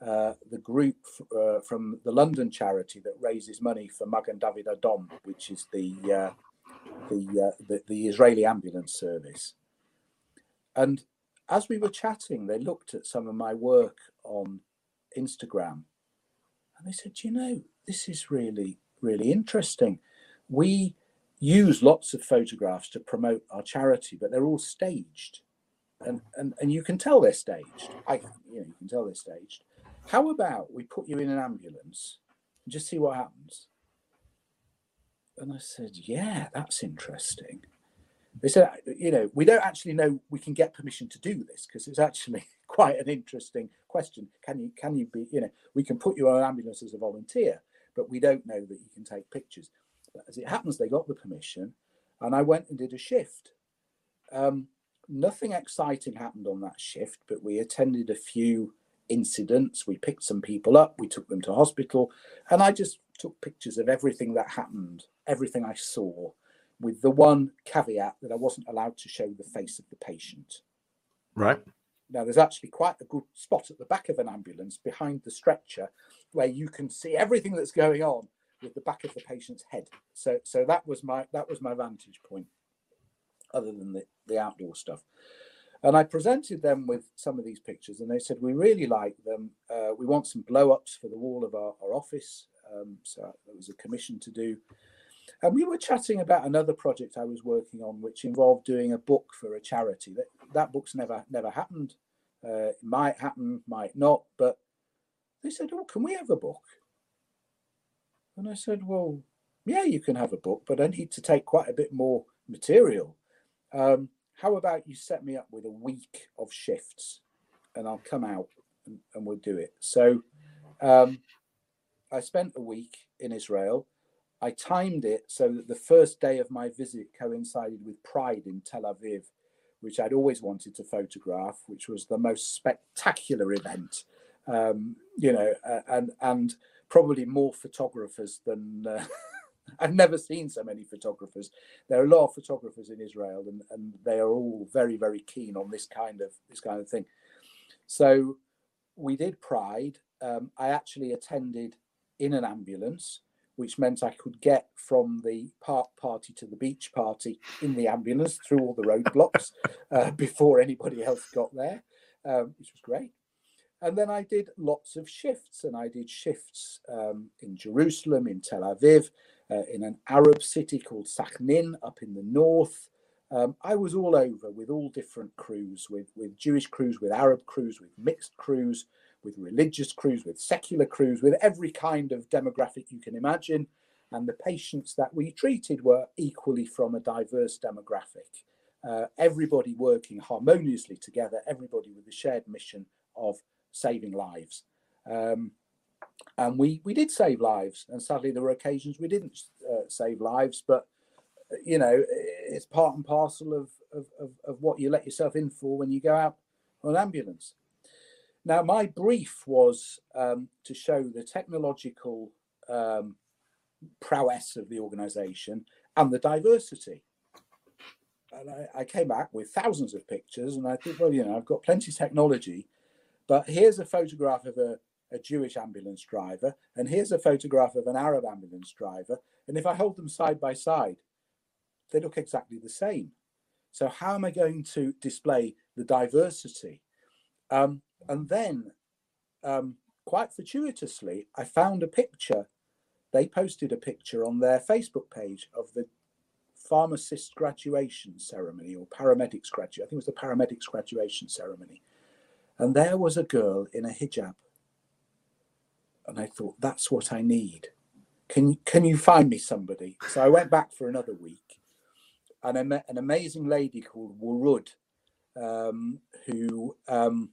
[0.05, 0.97] uh, the group
[1.37, 5.97] uh, from the London charity that raises money for Magen David Adom, which is the
[6.05, 6.31] uh,
[7.11, 9.55] the, uh, the, the Israeli ambulance service.
[10.77, 11.05] And
[11.49, 14.61] as we were chatting, they looked at some of my work on
[15.19, 15.85] Instagram,
[16.79, 20.01] and they said, "You know, this is really really interesting.
[20.49, 20.95] We
[21.41, 25.41] use lots of photographs to promote our charity, but they're all staged."
[26.01, 27.91] and, and and you can tell they're staged.
[28.07, 28.15] I
[28.51, 29.65] you know you can tell they're staged.
[30.09, 32.19] How about we put you in an ambulance
[32.65, 33.69] and just see what happens?
[35.37, 37.61] And I said, yeah, that's interesting.
[38.43, 41.67] They said, you know, we don't actually know we can get permission to do this
[41.67, 44.29] because it's actually quite an interesting question.
[44.45, 46.95] Can you can you be, you know, we can put you on an ambulance as
[46.95, 47.63] a volunteer,
[47.95, 49.71] but we don't know that you can take pictures.
[50.15, 51.75] But as it happens, they got the permission,
[52.21, 53.53] and I went and did a shift.
[54.33, 54.69] Um,
[55.09, 58.75] nothing exciting happened on that shift, but we attended a few
[59.09, 59.87] incidents.
[59.87, 62.11] We picked some people up, we took them to hospital,
[62.51, 66.33] and I just took pictures of everything that happened, everything I saw,
[66.81, 70.63] with the one caveat that I wasn't allowed to show the face of the patient.
[71.35, 71.61] Right.
[72.11, 75.31] Now, there's actually quite a good spot at the back of an ambulance behind the
[75.31, 75.91] stretcher
[76.33, 78.29] where you can see everything that's going on
[78.63, 79.89] with the back of the patient's head.
[80.15, 82.47] So, so that was my that was my vantage point
[83.55, 85.03] other than the, the outdoor stuff.
[85.83, 89.17] And I presented them with some of these pictures, and they said, We really like
[89.25, 89.51] them.
[89.71, 92.49] Uh, we want some blow ups for the wall of our, our office.
[92.75, 94.57] Um, so there was a commission to do.
[95.43, 98.99] And we were chatting about another project I was working on, which involved doing a
[98.99, 100.15] book for a charity.
[100.15, 101.95] That, that book's never never happened.
[102.47, 104.25] Uh, might happen, might not.
[104.37, 104.59] But
[105.45, 106.63] they said, Oh, can we have a book?
[108.39, 109.21] And I said, Well,
[109.67, 112.25] yeah, you can have a book, but I need to take quite a bit more
[112.49, 113.17] material.
[113.75, 117.21] Um, how about you set me up with a week of shifts
[117.75, 118.47] and I'll come out
[118.87, 119.75] and, and we'll do it.
[119.81, 120.23] So
[120.81, 121.19] um,
[122.13, 123.89] I spent a week in Israel.
[124.41, 128.63] I timed it so that the first day of my visit coincided with Pride in
[128.65, 129.25] Tel Aviv,
[129.81, 134.05] which I'd always wanted to photograph, which was the most spectacular event,
[134.47, 136.55] um, you know, uh, and and
[136.89, 139.05] probably more photographers than uh,
[139.79, 141.51] I've never seen so many photographers.
[141.89, 145.21] There are a lot of photographers in Israel, and, and they are all very, very
[145.21, 147.05] keen on this kind of this kind of thing.
[147.87, 148.39] So
[148.97, 149.99] we did Pride.
[150.21, 151.77] Um, I actually attended
[152.19, 153.21] in an ambulance,
[153.57, 157.89] which meant I could get from the park party to the beach party in the
[157.89, 159.53] ambulance through all the roadblocks
[159.91, 161.85] uh, before anybody else got there,
[162.25, 163.13] um, which was great.
[163.81, 168.41] And then I did lots of shifts, and I did shifts um, in Jerusalem, in
[168.41, 169.11] Tel Aviv,
[169.51, 172.89] uh, in an Arab city called Sakhnin up in the north.
[173.31, 177.45] Um, I was all over with all different crews, with, with Jewish crews, with Arab
[177.47, 178.87] crews, with mixed crews,
[179.23, 183.67] with religious crews, with secular crews, with every kind of demographic you can imagine.
[184.11, 188.43] and the patients that we treated were equally from a diverse demographic.
[188.89, 192.87] Uh, everybody working harmoniously together, everybody with the shared mission
[193.17, 193.37] of
[193.79, 194.65] saving lives.
[195.11, 195.53] Um,
[196.37, 199.39] and we we did save lives, and sadly there were occasions we didn't
[199.69, 200.87] uh, save lives, but
[201.65, 202.05] you know
[202.49, 205.91] it's part and parcel of, of, of, of what you let yourself in for when
[205.91, 206.37] you go out
[206.83, 207.55] on an ambulance.
[208.45, 212.33] Now, my brief was um, to show the technological
[212.69, 213.17] um,
[214.01, 217.03] prowess of the organization and the diversity.
[218.33, 221.37] And I, I, came back with thousands of pictures, and I thought, well, you know,
[221.37, 222.69] I've got plenty of technology,
[223.29, 224.79] but here's a photograph of a,
[225.13, 229.19] a Jewish ambulance driver, and here's a photograph of an Arab ambulance driver.
[229.47, 230.97] And if I hold them side by side,
[231.93, 233.13] they look exactly the same.
[233.71, 236.83] So, how am I going to display the diversity?
[237.51, 238.73] Um, and then,
[239.45, 242.49] um, quite fortuitously, I found a picture.
[243.13, 245.87] They posted a picture on their Facebook page of the
[246.55, 249.85] pharmacist graduation ceremony or paramedics graduation.
[249.85, 251.83] I think it was the paramedics graduation ceremony.
[252.59, 254.35] And there was a girl in a hijab.
[256.07, 257.69] And I thought, that's what I need.
[258.29, 259.97] Can, can you find me somebody?
[260.09, 261.49] So I went back for another week
[262.43, 264.69] and I met an amazing lady called Warud,
[265.41, 267.31] um, who um,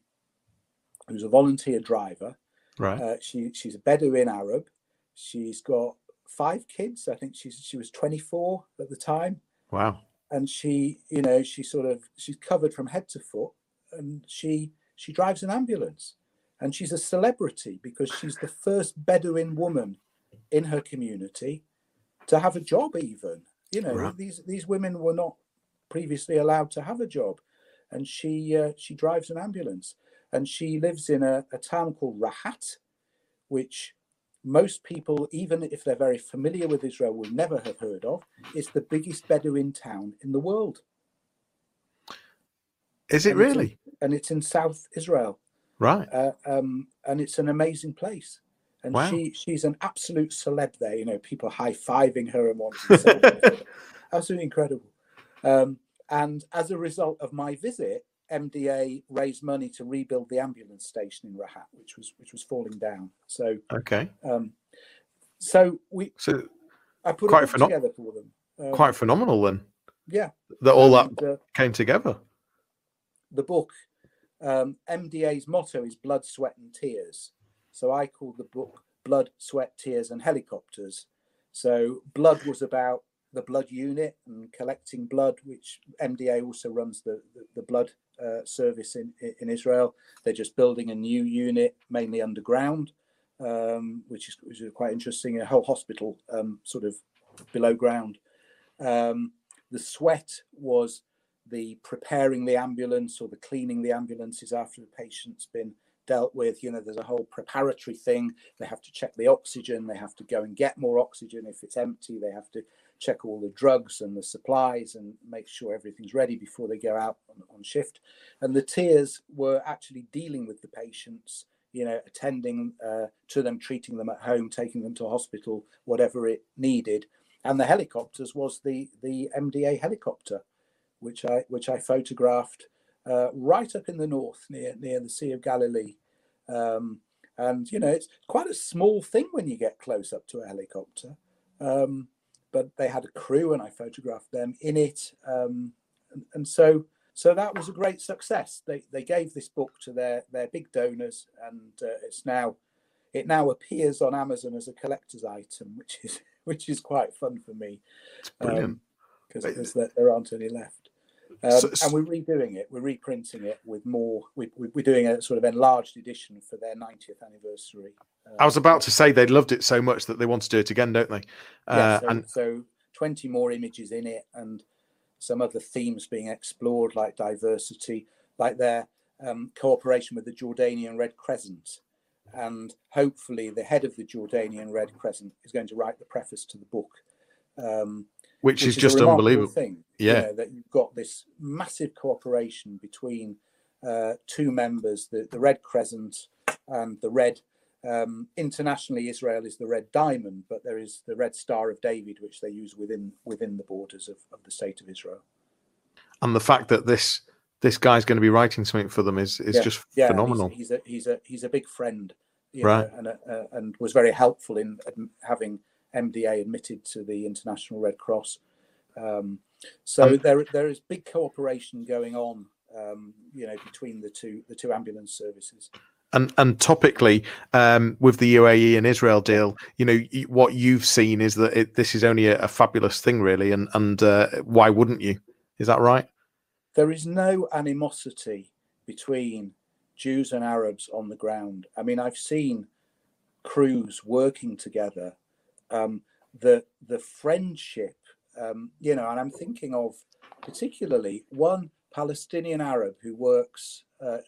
[1.08, 2.38] who's a volunteer driver.
[2.78, 3.02] Right.
[3.02, 4.68] Uh, she she's a Bedouin Arab.
[5.14, 5.96] She's got
[6.28, 7.08] five kids.
[7.08, 9.42] I think she's she was 24 at the time.
[9.72, 10.00] Wow.
[10.32, 13.52] And she, you know, she sort of she's covered from head to foot,
[13.94, 16.16] and she she drives an ambulance,
[16.60, 19.98] and she's a celebrity because she's the first Bedouin woman
[20.52, 21.64] in her community
[22.28, 22.96] to have a job.
[22.96, 24.18] Even you know, right.
[24.18, 25.36] these these women were not
[25.90, 27.42] previously allowed to have a job,
[27.92, 29.96] and she uh, she drives an ambulance,
[30.32, 32.78] and she lives in a, a town called Rahat,
[33.48, 33.94] which
[34.44, 38.24] most people, even if they're very familiar with Israel, will never have heard of.
[38.54, 40.82] It's the biggest Bedouin town in the world.
[43.10, 43.80] Is it and really?
[44.14, 45.40] It's in, and it's in South Israel.
[45.80, 46.08] Right.
[46.12, 48.40] Uh, um, and it's an amazing place.
[48.84, 49.10] And wow.
[49.10, 50.96] she she's an absolute celeb there.
[50.96, 53.66] You know, people high fiving her and wanting to
[54.14, 54.90] Absolutely incredible.
[55.44, 55.78] Um,
[56.10, 61.30] and as a result of my visit, MDA raised money to rebuild the ambulance station
[61.30, 63.10] in Rahat, which was which was falling down.
[63.28, 64.10] So okay.
[64.24, 64.54] Um,
[65.40, 66.44] so we so
[67.04, 68.32] I put quite it together for them.
[68.60, 69.62] Um, quite phenomenal then.
[70.08, 70.30] Yeah.
[70.62, 72.18] That all and, that uh, came together.
[73.32, 73.72] The book,
[74.46, 77.32] um, MDA's motto is blood, sweat, and tears.
[77.72, 81.08] So I called the book Blood, Sweat, Tears, and Helicopters.
[81.52, 83.04] So blood was about
[83.34, 87.92] the blood unit and collecting blood, which MDA also runs the, the, the blood
[88.24, 89.96] uh, service in, in Israel.
[90.24, 92.92] They're just building a new unit, mainly underground,
[93.40, 95.42] um, which, is, which is quite interesting.
[95.42, 96.96] A whole hospital um, sort of
[97.52, 98.20] below ground.
[98.80, 99.34] Um,
[99.72, 101.02] the sweat was
[101.50, 105.74] the preparing the ambulance or the cleaning the ambulances after the patient's been
[106.06, 106.64] dealt with.
[106.64, 108.34] You know, there's a whole preparatory thing.
[108.60, 109.88] They have to check the oxygen.
[109.88, 111.46] They have to go and get more oxygen.
[111.48, 112.64] If it's empty, they have to
[113.00, 116.96] check all the drugs and the supplies and make sure everything's ready before they go
[116.96, 118.00] out on, on shift.
[118.42, 123.60] And the tears were actually dealing with the patients, you know, attending uh, to them,
[123.60, 127.06] treating them at home, taking them to hospital, whatever it needed.
[127.44, 130.42] And the helicopters was the the MDA helicopter,
[131.06, 132.66] which I which I photographed
[133.10, 135.96] uh, right up in the north near near the Sea of Galilee.
[136.50, 137.00] Um,
[137.38, 140.48] and you know, it's quite a small thing when you get close up to a
[140.48, 141.18] helicopter.
[141.60, 142.08] Um,
[142.52, 145.12] but they had a crew and I photographed them in it.
[145.28, 145.74] Um,
[146.14, 148.62] and, and, so so that was a great success.
[148.66, 152.56] They, they gave this book to their, their big donors and uh, it's now
[153.14, 157.40] it now appears on Amazon as a collector's item, which is which is quite fun
[157.44, 157.80] for me
[158.40, 158.60] because
[159.46, 160.85] um, there aren't any left.
[161.44, 162.68] Um, so, and we're redoing it.
[162.70, 164.24] We're reprinting it with more.
[164.36, 167.94] We, are doing a sort of enlarged edition for their 90th anniversary.
[168.26, 170.50] Uh, I was about to say they loved it so much that they want to
[170.50, 171.24] do it again, don't they?
[171.68, 174.64] Uh, yeah, so, and so 20 more images in it, and
[175.20, 178.88] some other themes being explored, like diversity, like their
[179.26, 181.80] um, cooperation with the Jordanian Red Crescent.
[182.34, 186.46] And hopefully, the head of the Jordanian Red Crescent is going to write the preface
[186.46, 186.90] to the book.
[187.58, 188.08] Um,
[188.46, 189.48] which, which is, is just unbelievable.
[189.48, 193.38] Thing, yeah, you know, that you've got this massive cooperation between
[193.86, 196.28] uh, two members, the, the Red Crescent
[196.68, 197.42] and the Red.
[197.84, 202.18] Um, internationally, Israel is the Red Diamond, but there is the Red Star of David,
[202.20, 205.24] which they use within within the borders of, of the state of Israel.
[206.22, 207.22] And the fact that this
[207.62, 209.62] this guy's going to be writing something for them is is yeah.
[209.62, 210.50] just yeah, phenomenal.
[210.50, 212.14] He's, he's, a he's a he's a big friend,
[212.62, 214.78] right, know, and a, and was very helpful in
[215.24, 215.58] having
[215.96, 218.40] MDA admitted to the International Red Cross.
[218.98, 219.40] Um,
[219.84, 222.46] so um, there there is big cooperation going on,
[222.78, 225.70] um, you know, between the two the two ambulance services.
[226.14, 231.20] And and topically, um, with the UAE and Israel deal, you know, what you've seen
[231.20, 233.52] is that it, this is only a, a, fabulous thing, really.
[233.52, 235.20] And and uh, why wouldn't you?
[235.58, 236.08] Is that right?
[236.76, 238.52] There is no animosity
[238.86, 239.52] between
[239.96, 241.68] Jews and Arabs on the ground.
[241.78, 242.68] I mean, I've seen
[243.44, 245.14] crews working together.
[245.76, 246.02] Um,
[246.40, 247.98] the the friendship,
[248.42, 249.96] um, you know, and I'm thinking of
[250.42, 254.20] particularly one Palestinian Arab who works uh,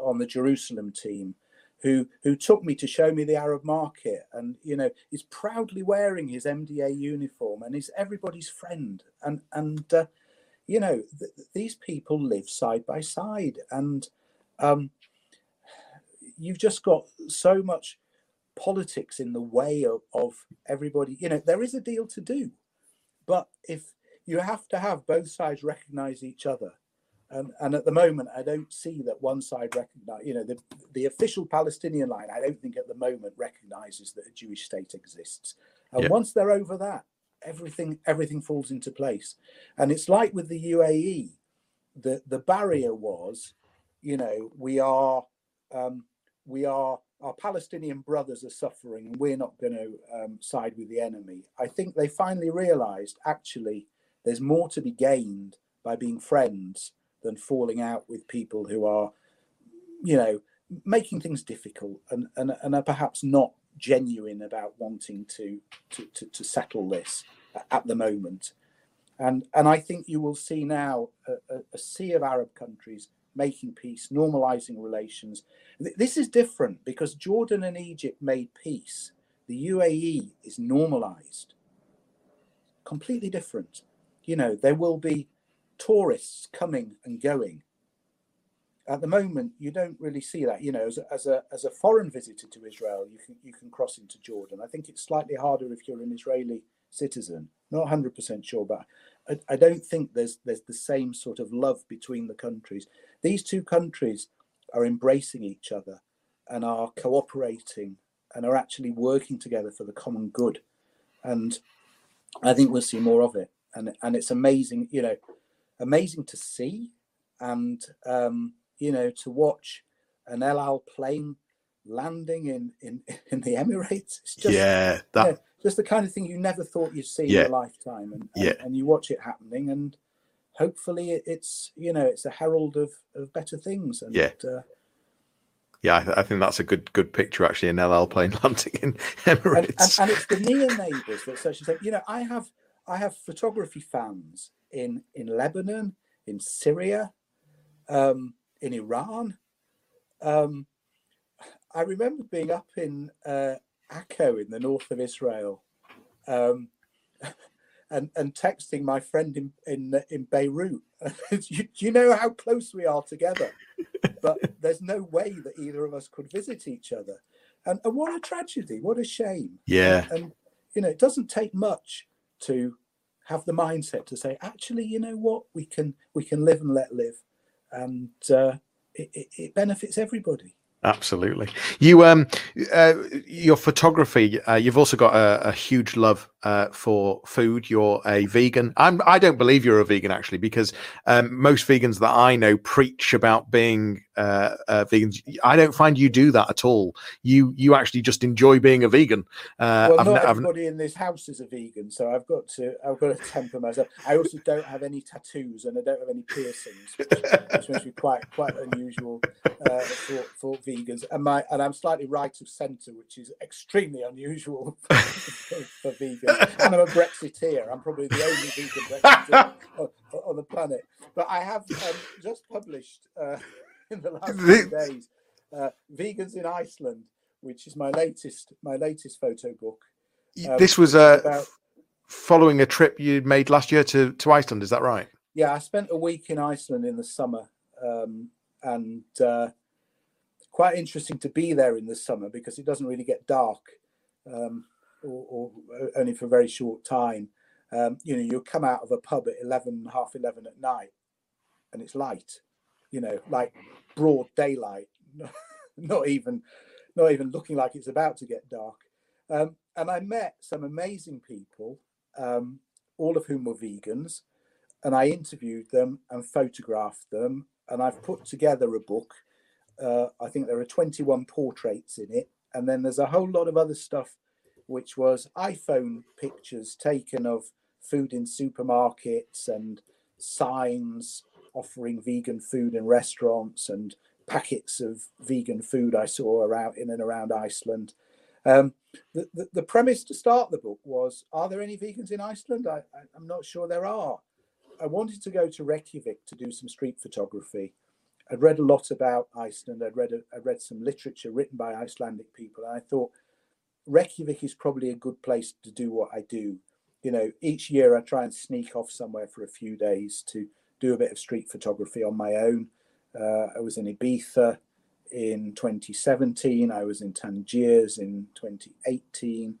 [0.00, 1.34] on the Jerusalem team,
[1.82, 5.82] who who took me to show me the Arab market, and you know, is proudly
[5.82, 10.06] wearing his MDA uniform and is everybody's friend, and and uh,
[10.66, 14.08] you know, th- these people live side by side, and
[14.58, 14.90] um,
[16.38, 17.98] you've just got so much
[18.56, 21.16] politics in the way of, of everybody.
[21.20, 22.50] You know, there is a deal to do,
[23.26, 23.92] but if
[24.26, 26.74] you have to have both sides recognize each other.
[27.28, 30.58] And, and at the moment, I don't see that one side recognize, you know, the,
[30.92, 34.94] the official Palestinian line, I don't think at the moment recognizes that a Jewish state
[34.94, 35.54] exists.
[35.92, 36.08] And yeah.
[36.08, 37.04] once they're over that,
[37.44, 39.36] everything everything falls into place.
[39.76, 41.30] And it's like with the UAE,
[41.94, 43.54] the, the barrier was,
[44.02, 45.24] you know, we are
[45.74, 46.04] um,
[46.44, 50.88] we are our Palestinian brothers are suffering and we're not going to um, side with
[50.88, 51.44] the enemy.
[51.58, 53.86] I think they finally realized actually
[54.24, 56.92] there's more to be gained by being friends
[57.22, 59.12] than falling out with people who are,
[60.02, 60.40] you know,
[60.84, 65.60] making things difficult and, and, and are perhaps not genuine about wanting to,
[65.90, 67.24] to, to, to settle this
[67.70, 68.52] at the moment.
[69.18, 73.74] And, and I think you will see now a, a sea of Arab countries making
[73.74, 75.42] peace, normalizing relations.
[75.78, 79.12] This is different because Jordan and Egypt made peace.
[79.48, 81.54] The UAE is normalized.
[82.84, 83.82] Completely different.
[84.24, 85.28] You know, there will be
[85.78, 87.62] tourists coming and going.
[88.88, 90.62] At the moment, you don't really see that.
[90.62, 93.52] You know, as a, as a, as a foreign visitor to Israel, you can you
[93.52, 94.60] can cross into Jordan.
[94.62, 97.48] I think it's slightly harder if you're an Israeli citizen.
[97.70, 98.86] Not 100% sure, but
[99.28, 102.86] I, I don't think there's there's the same sort of love between the countries.
[103.22, 104.28] These two countries
[104.72, 106.00] are embracing each other
[106.48, 107.96] and are cooperating
[108.34, 110.60] and are actually working together for the common good.
[111.24, 111.58] And
[112.42, 113.50] I think we'll see more of it.
[113.74, 115.16] And and it's amazing, you know,
[115.80, 116.90] amazing to see
[117.40, 119.84] and um, you know to watch
[120.26, 121.36] an El Al plane
[121.84, 124.20] landing in in in the Emirates.
[124.22, 127.06] It's just yeah, that you know, just the kind of thing you never thought you'd
[127.06, 127.44] see yeah.
[127.44, 128.52] in your lifetime, and, and, yeah.
[128.60, 129.96] and you watch it happening, and
[130.58, 134.02] hopefully it's you know it's a herald of of better things.
[134.02, 134.30] And, yeah.
[134.42, 134.62] Uh,
[135.82, 137.68] yeah, I, I, think that's a good good picture actually.
[137.68, 138.92] An El Al plane landing in
[139.24, 142.00] Emirates, and, and, and it's the near neighbours that such you know.
[142.08, 142.50] I have
[142.88, 145.94] I have photography fans in in Lebanon,
[146.26, 147.12] in Syria,
[147.88, 149.36] um, in Iran.
[150.22, 150.66] Um,
[151.74, 153.56] I remember being up in uh,
[153.92, 155.62] Akko in the north of Israel,
[156.26, 156.68] um,
[157.90, 160.82] and and texting my friend in in, in Beirut.
[161.48, 163.52] you, you know how close we are together,
[164.22, 167.22] but there's no way that either of us could visit each other.
[167.64, 168.80] And, and what a tragedy!
[168.80, 169.58] What a shame!
[169.66, 170.06] Yeah.
[170.10, 170.32] And, and
[170.74, 172.06] you know, it doesn't take much
[172.40, 172.76] to
[173.26, 176.74] have the mindset to say, actually, you know what, we can we can live and
[176.74, 177.22] let live,
[177.72, 178.54] and uh,
[178.94, 180.56] it, it, it benefits everybody.
[180.84, 181.48] Absolutely.
[181.80, 182.28] You um
[182.72, 182.94] uh,
[183.26, 184.40] your photography.
[184.42, 187.68] Uh, you've also got a, a huge love uh, for food.
[187.70, 188.72] You're a vegan.
[188.76, 189.00] I'm.
[189.06, 190.72] I don't believe you're a vegan actually, because
[191.06, 195.22] um, most vegans that I know preach about being uh, uh, vegans.
[195.44, 196.94] I don't find you do that at all.
[197.22, 199.24] You you actually just enjoy being a vegan.
[199.58, 200.72] Uh, well, I've not everybody I've...
[200.72, 203.88] in this house is a vegan, so I've got to I've got to temper myself.
[204.06, 207.92] I also don't have any tattoos and I don't have any piercings, which, must be
[207.92, 211.04] quite quite unusual uh, for, for vegans.
[211.10, 215.92] And my and I'm slightly right of centre, which is extremely unusual for, for, for
[216.26, 217.70] And I'm a Brexiteer.
[217.70, 220.82] I'm probably the only vegan Brexiteer on, on the planet.
[221.14, 223.06] But I have um, just published.
[223.20, 223.36] Uh,
[223.90, 225.08] in the last few days.
[225.56, 227.04] Uh, Vegans in Iceland,
[227.40, 229.84] which is my latest my latest photo book.
[230.48, 231.46] Um, this was uh, about...
[232.08, 234.62] following a trip you made last year to to Iceland.
[234.62, 235.08] Is that right?
[235.34, 237.48] Yeah, I spent a week in Iceland in the summer,
[237.82, 238.30] um,
[238.62, 239.48] and uh,
[240.50, 243.60] quite interesting to be there in the summer because it doesn't really get dark,
[244.32, 244.64] um,
[245.06, 247.28] or, or, only for a very short time.
[247.72, 250.90] Um, you know, you come out of a pub at 11, half 11 at night
[251.72, 252.40] and it's light
[252.90, 253.52] you know, like
[253.94, 254.88] broad daylight,
[255.76, 256.42] not even
[256.94, 258.76] not even looking like it's about to get dark.
[259.28, 261.78] Um, and I met some amazing people,
[262.16, 262.60] um,
[262.96, 264.22] all of whom were vegans,
[264.82, 269.14] and I interviewed them and photographed them, and I've put together a book.
[269.82, 273.48] Uh, I think there are 21 portraits in it, and then there's a whole lot
[273.48, 274.16] of other stuff,
[274.66, 277.50] which was iPhone pictures taken of
[277.80, 279.80] food in supermarkets and
[280.18, 281.22] signs
[281.54, 283.94] offering vegan food in restaurants and
[284.26, 287.94] packets of vegan food I saw around in and around Iceland.
[288.44, 288.74] Um,
[289.14, 292.66] the, the, the, premise to start the book was Are there any vegans in Iceland?
[292.68, 292.82] I,
[293.16, 294.20] I'm not sure there are.
[294.80, 297.74] I wanted to go to Reykjavik to do some street photography.
[298.30, 299.82] I'd read a lot about Iceland.
[299.84, 303.12] I'd read a, I read some literature written by Icelandic people, and I thought
[303.86, 306.58] Reykjavik is probably a good place to do what I do.
[307.02, 310.48] You know, each year I try and sneak off somewhere for a few days to
[310.80, 312.68] do a bit of street photography on my own.
[313.18, 314.58] Uh, I was in Ibiza
[315.12, 316.70] in 2017.
[316.70, 319.58] I was in Tangiers in 2018.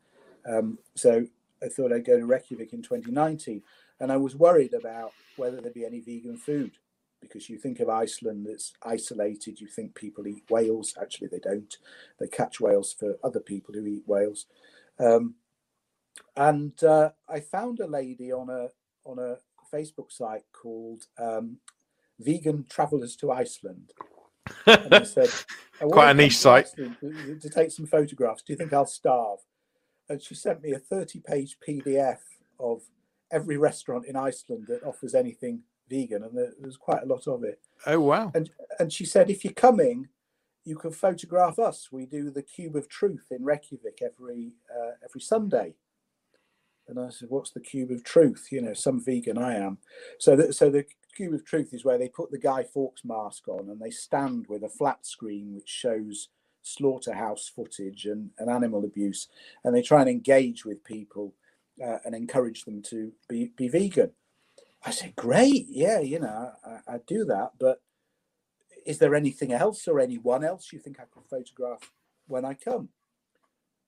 [0.48, 1.26] Um, so
[1.62, 3.62] I thought I'd go to Reykjavik in 2019.
[4.00, 6.72] And I was worried about whether there'd be any vegan food
[7.28, 10.94] because you think of Iceland that's isolated, you think people eat whales.
[11.00, 11.76] Actually, they don't.
[12.18, 14.46] They catch whales for other people who eat whales.
[14.98, 15.34] Um,
[16.36, 18.68] and uh, I found a lady on a
[19.04, 19.36] on a
[19.72, 21.58] Facebook site called um,
[22.18, 23.92] Vegan Travelers to Iceland.
[24.66, 25.30] And I said,
[25.80, 26.68] Quite a niche site.
[26.76, 28.42] To, to take some photographs.
[28.42, 29.40] Do you think I'll starve?
[30.08, 32.18] And she sent me a 30 page PDF
[32.58, 32.82] of
[33.30, 37.44] every restaurant in Iceland that offers anything vegan, and there, there's quite a lot of
[37.44, 37.60] it.
[37.86, 38.32] Oh wow!
[38.34, 40.08] And and she said, if you're coming,
[40.64, 41.88] you can photograph us.
[41.92, 45.74] We do the Cube of Truth in Reykjavik every uh, every Sunday.
[46.88, 49.78] And I said, "What's the Cube of Truth?" You know, some vegan I am.
[50.18, 50.84] So that so the
[51.14, 54.46] Cube of Truth is where they put the Guy Fawkes mask on and they stand
[54.48, 56.28] with a flat screen which shows
[56.66, 59.28] slaughterhouse footage and, and animal abuse,
[59.64, 61.32] and they try and engage with people
[61.84, 64.10] uh, and encourage them to be, be vegan.
[64.86, 67.82] I said, great, yeah, you know, I, I do that, but
[68.86, 71.90] is there anything else or anyone else you think I could photograph
[72.28, 72.90] when I come?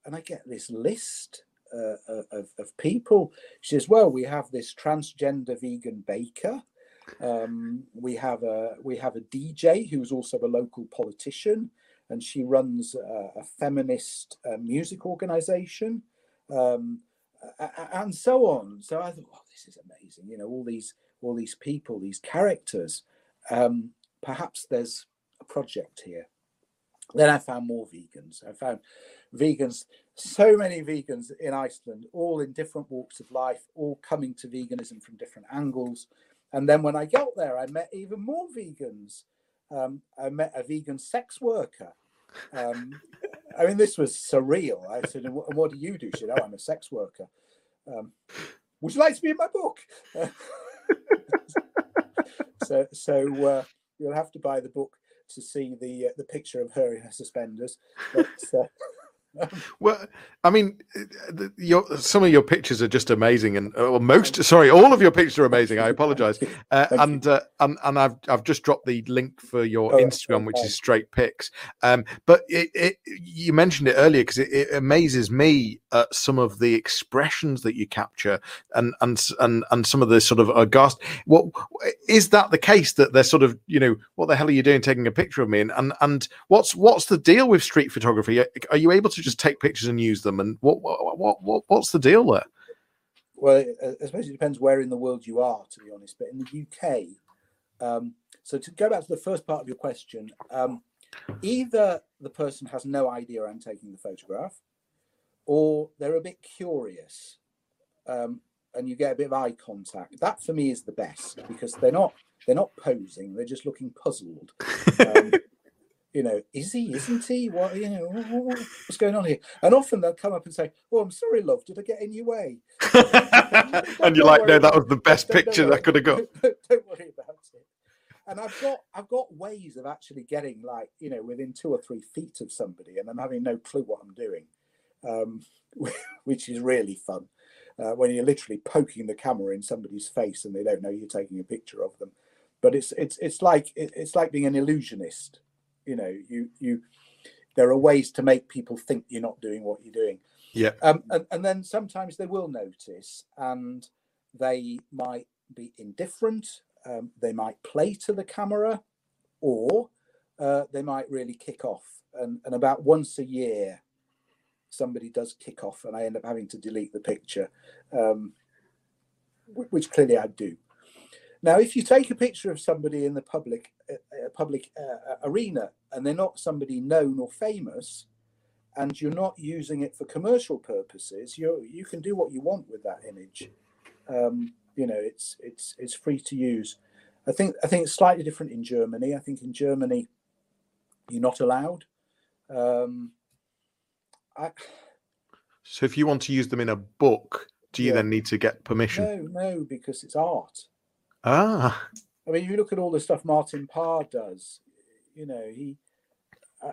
[0.04, 3.32] And I get this list uh, of, of people.
[3.60, 6.62] She says, well, we have this transgender vegan baker.
[7.20, 11.70] Um, we have a we have a DJ who's also a local politician,
[12.10, 16.02] and she runs a, a feminist uh, music organization.
[16.50, 17.00] Um,
[17.92, 18.82] and so on.
[18.82, 20.28] So I thought, oh, this is amazing.
[20.28, 23.02] You know, all these all these people, these characters.
[23.50, 23.90] Um,
[24.22, 25.06] perhaps there's
[25.40, 26.28] a project here.
[27.14, 28.46] Then I found more vegans.
[28.46, 28.80] I found
[29.34, 34.48] vegans, so many vegans in Iceland, all in different walks of life, all coming to
[34.48, 36.06] veganism from different angles.
[36.52, 39.24] And then when I got there, I met even more vegans.
[39.70, 41.94] Um, I met a vegan sex worker
[42.52, 43.00] um,
[43.58, 44.88] I mean, this was surreal.
[44.88, 46.10] I said, and what, do you do?
[46.14, 47.26] She said, oh, I'm a sex worker.
[47.86, 48.12] Um,
[48.80, 49.78] would you like to be in my book?
[52.64, 53.64] so, so uh,
[53.98, 54.96] you'll have to buy the book
[55.30, 57.78] to see the uh, the picture of her in her suspenders.
[58.14, 58.64] But, uh,
[59.80, 60.04] well,
[60.44, 60.78] I mean,
[61.56, 65.10] your, some of your pictures are just amazing, and or most sorry, all of your
[65.10, 65.78] pictures are amazing.
[65.78, 66.38] I apologize,
[66.70, 70.46] uh, and, uh, and and I've I've just dropped the link for your oh, Instagram,
[70.46, 71.50] which is straight pics.
[71.82, 76.38] Um, but it, it you mentioned it earlier because it, it, amazes me at some
[76.38, 78.40] of the expressions that you capture,
[78.74, 81.02] and and and and some of the sort of aghast.
[81.26, 81.46] What
[82.08, 84.62] is that the case that they're sort of you know what the hell are you
[84.62, 87.90] doing taking a picture of me, and and, and what's what's the deal with street
[87.90, 88.44] photography?
[88.70, 90.40] Are you able to just take pictures and use them?
[90.40, 92.44] And what what what, what what's the deal there?
[93.36, 96.16] Well, I suppose it depends where in the world you are, to be honest.
[96.18, 97.06] But in the UK,
[97.80, 100.82] um, so to go back to the first part of your question, um,
[101.42, 104.60] either the person has no idea I'm taking the photograph,
[105.46, 107.38] or they're a bit curious,
[108.06, 108.40] um,
[108.74, 110.18] and you get a bit of eye contact.
[110.20, 112.14] That for me is the best because they're not
[112.46, 114.52] they're not posing; they're just looking puzzled.
[116.14, 117.50] You know, is he, isn't he?
[117.50, 119.38] What, you know, what's going on here?
[119.62, 122.14] And often they'll come up and say, "Oh, I'm sorry, love, did I get in
[122.14, 122.58] your way?"
[122.94, 127.12] and you're like, "No, that was the best picture that could have got." don't worry
[127.12, 127.66] about it.
[128.26, 131.80] And I've got I've got ways of actually getting like you know within two or
[131.80, 134.44] three feet of somebody, and I'm having no clue what I'm doing,
[135.06, 135.44] um,
[136.24, 137.26] which is really fun.
[137.78, 141.06] Uh, when you're literally poking the camera in somebody's face and they don't know you're
[141.06, 142.12] taking a picture of them,
[142.62, 145.40] but it's it's it's like it's like being an illusionist
[145.88, 146.82] you know you you
[147.56, 150.20] there are ways to make people think you're not doing what you're doing.
[150.52, 150.72] Yeah.
[150.80, 153.88] Um, and, and then sometimes they will notice and
[154.38, 156.46] they might be indifferent
[156.88, 158.82] um, they might play to the camera
[159.40, 159.90] or
[160.38, 162.02] uh, they might really kick off.
[162.14, 163.82] And, and about once a year
[164.70, 167.50] somebody does kick off and I end up having to delete the picture,
[167.92, 168.32] um,
[169.46, 170.56] which clearly I do.
[171.42, 175.70] Now, if you take a picture of somebody in the public uh, public uh, arena
[175.92, 178.06] and they're not somebody known or famous,
[178.76, 182.68] and you're not using it for commercial purposes, you you can do what you want
[182.70, 183.50] with that image.
[184.08, 186.78] Um, you know, it's it's it's free to use.
[187.26, 189.14] I think I think it's slightly different in Germany.
[189.14, 190.08] I think in Germany,
[191.10, 191.84] you're not allowed.
[192.50, 193.12] Um,
[194.36, 194.50] I,
[195.62, 197.96] so if you want to use them in a book, do you yeah.
[197.96, 199.04] then need to get permission?
[199.04, 200.64] No, no, because it's art.
[201.24, 201.88] Ah.
[202.26, 204.60] I mean, you look at all the stuff Martin Parr does.
[205.14, 205.76] You know, he.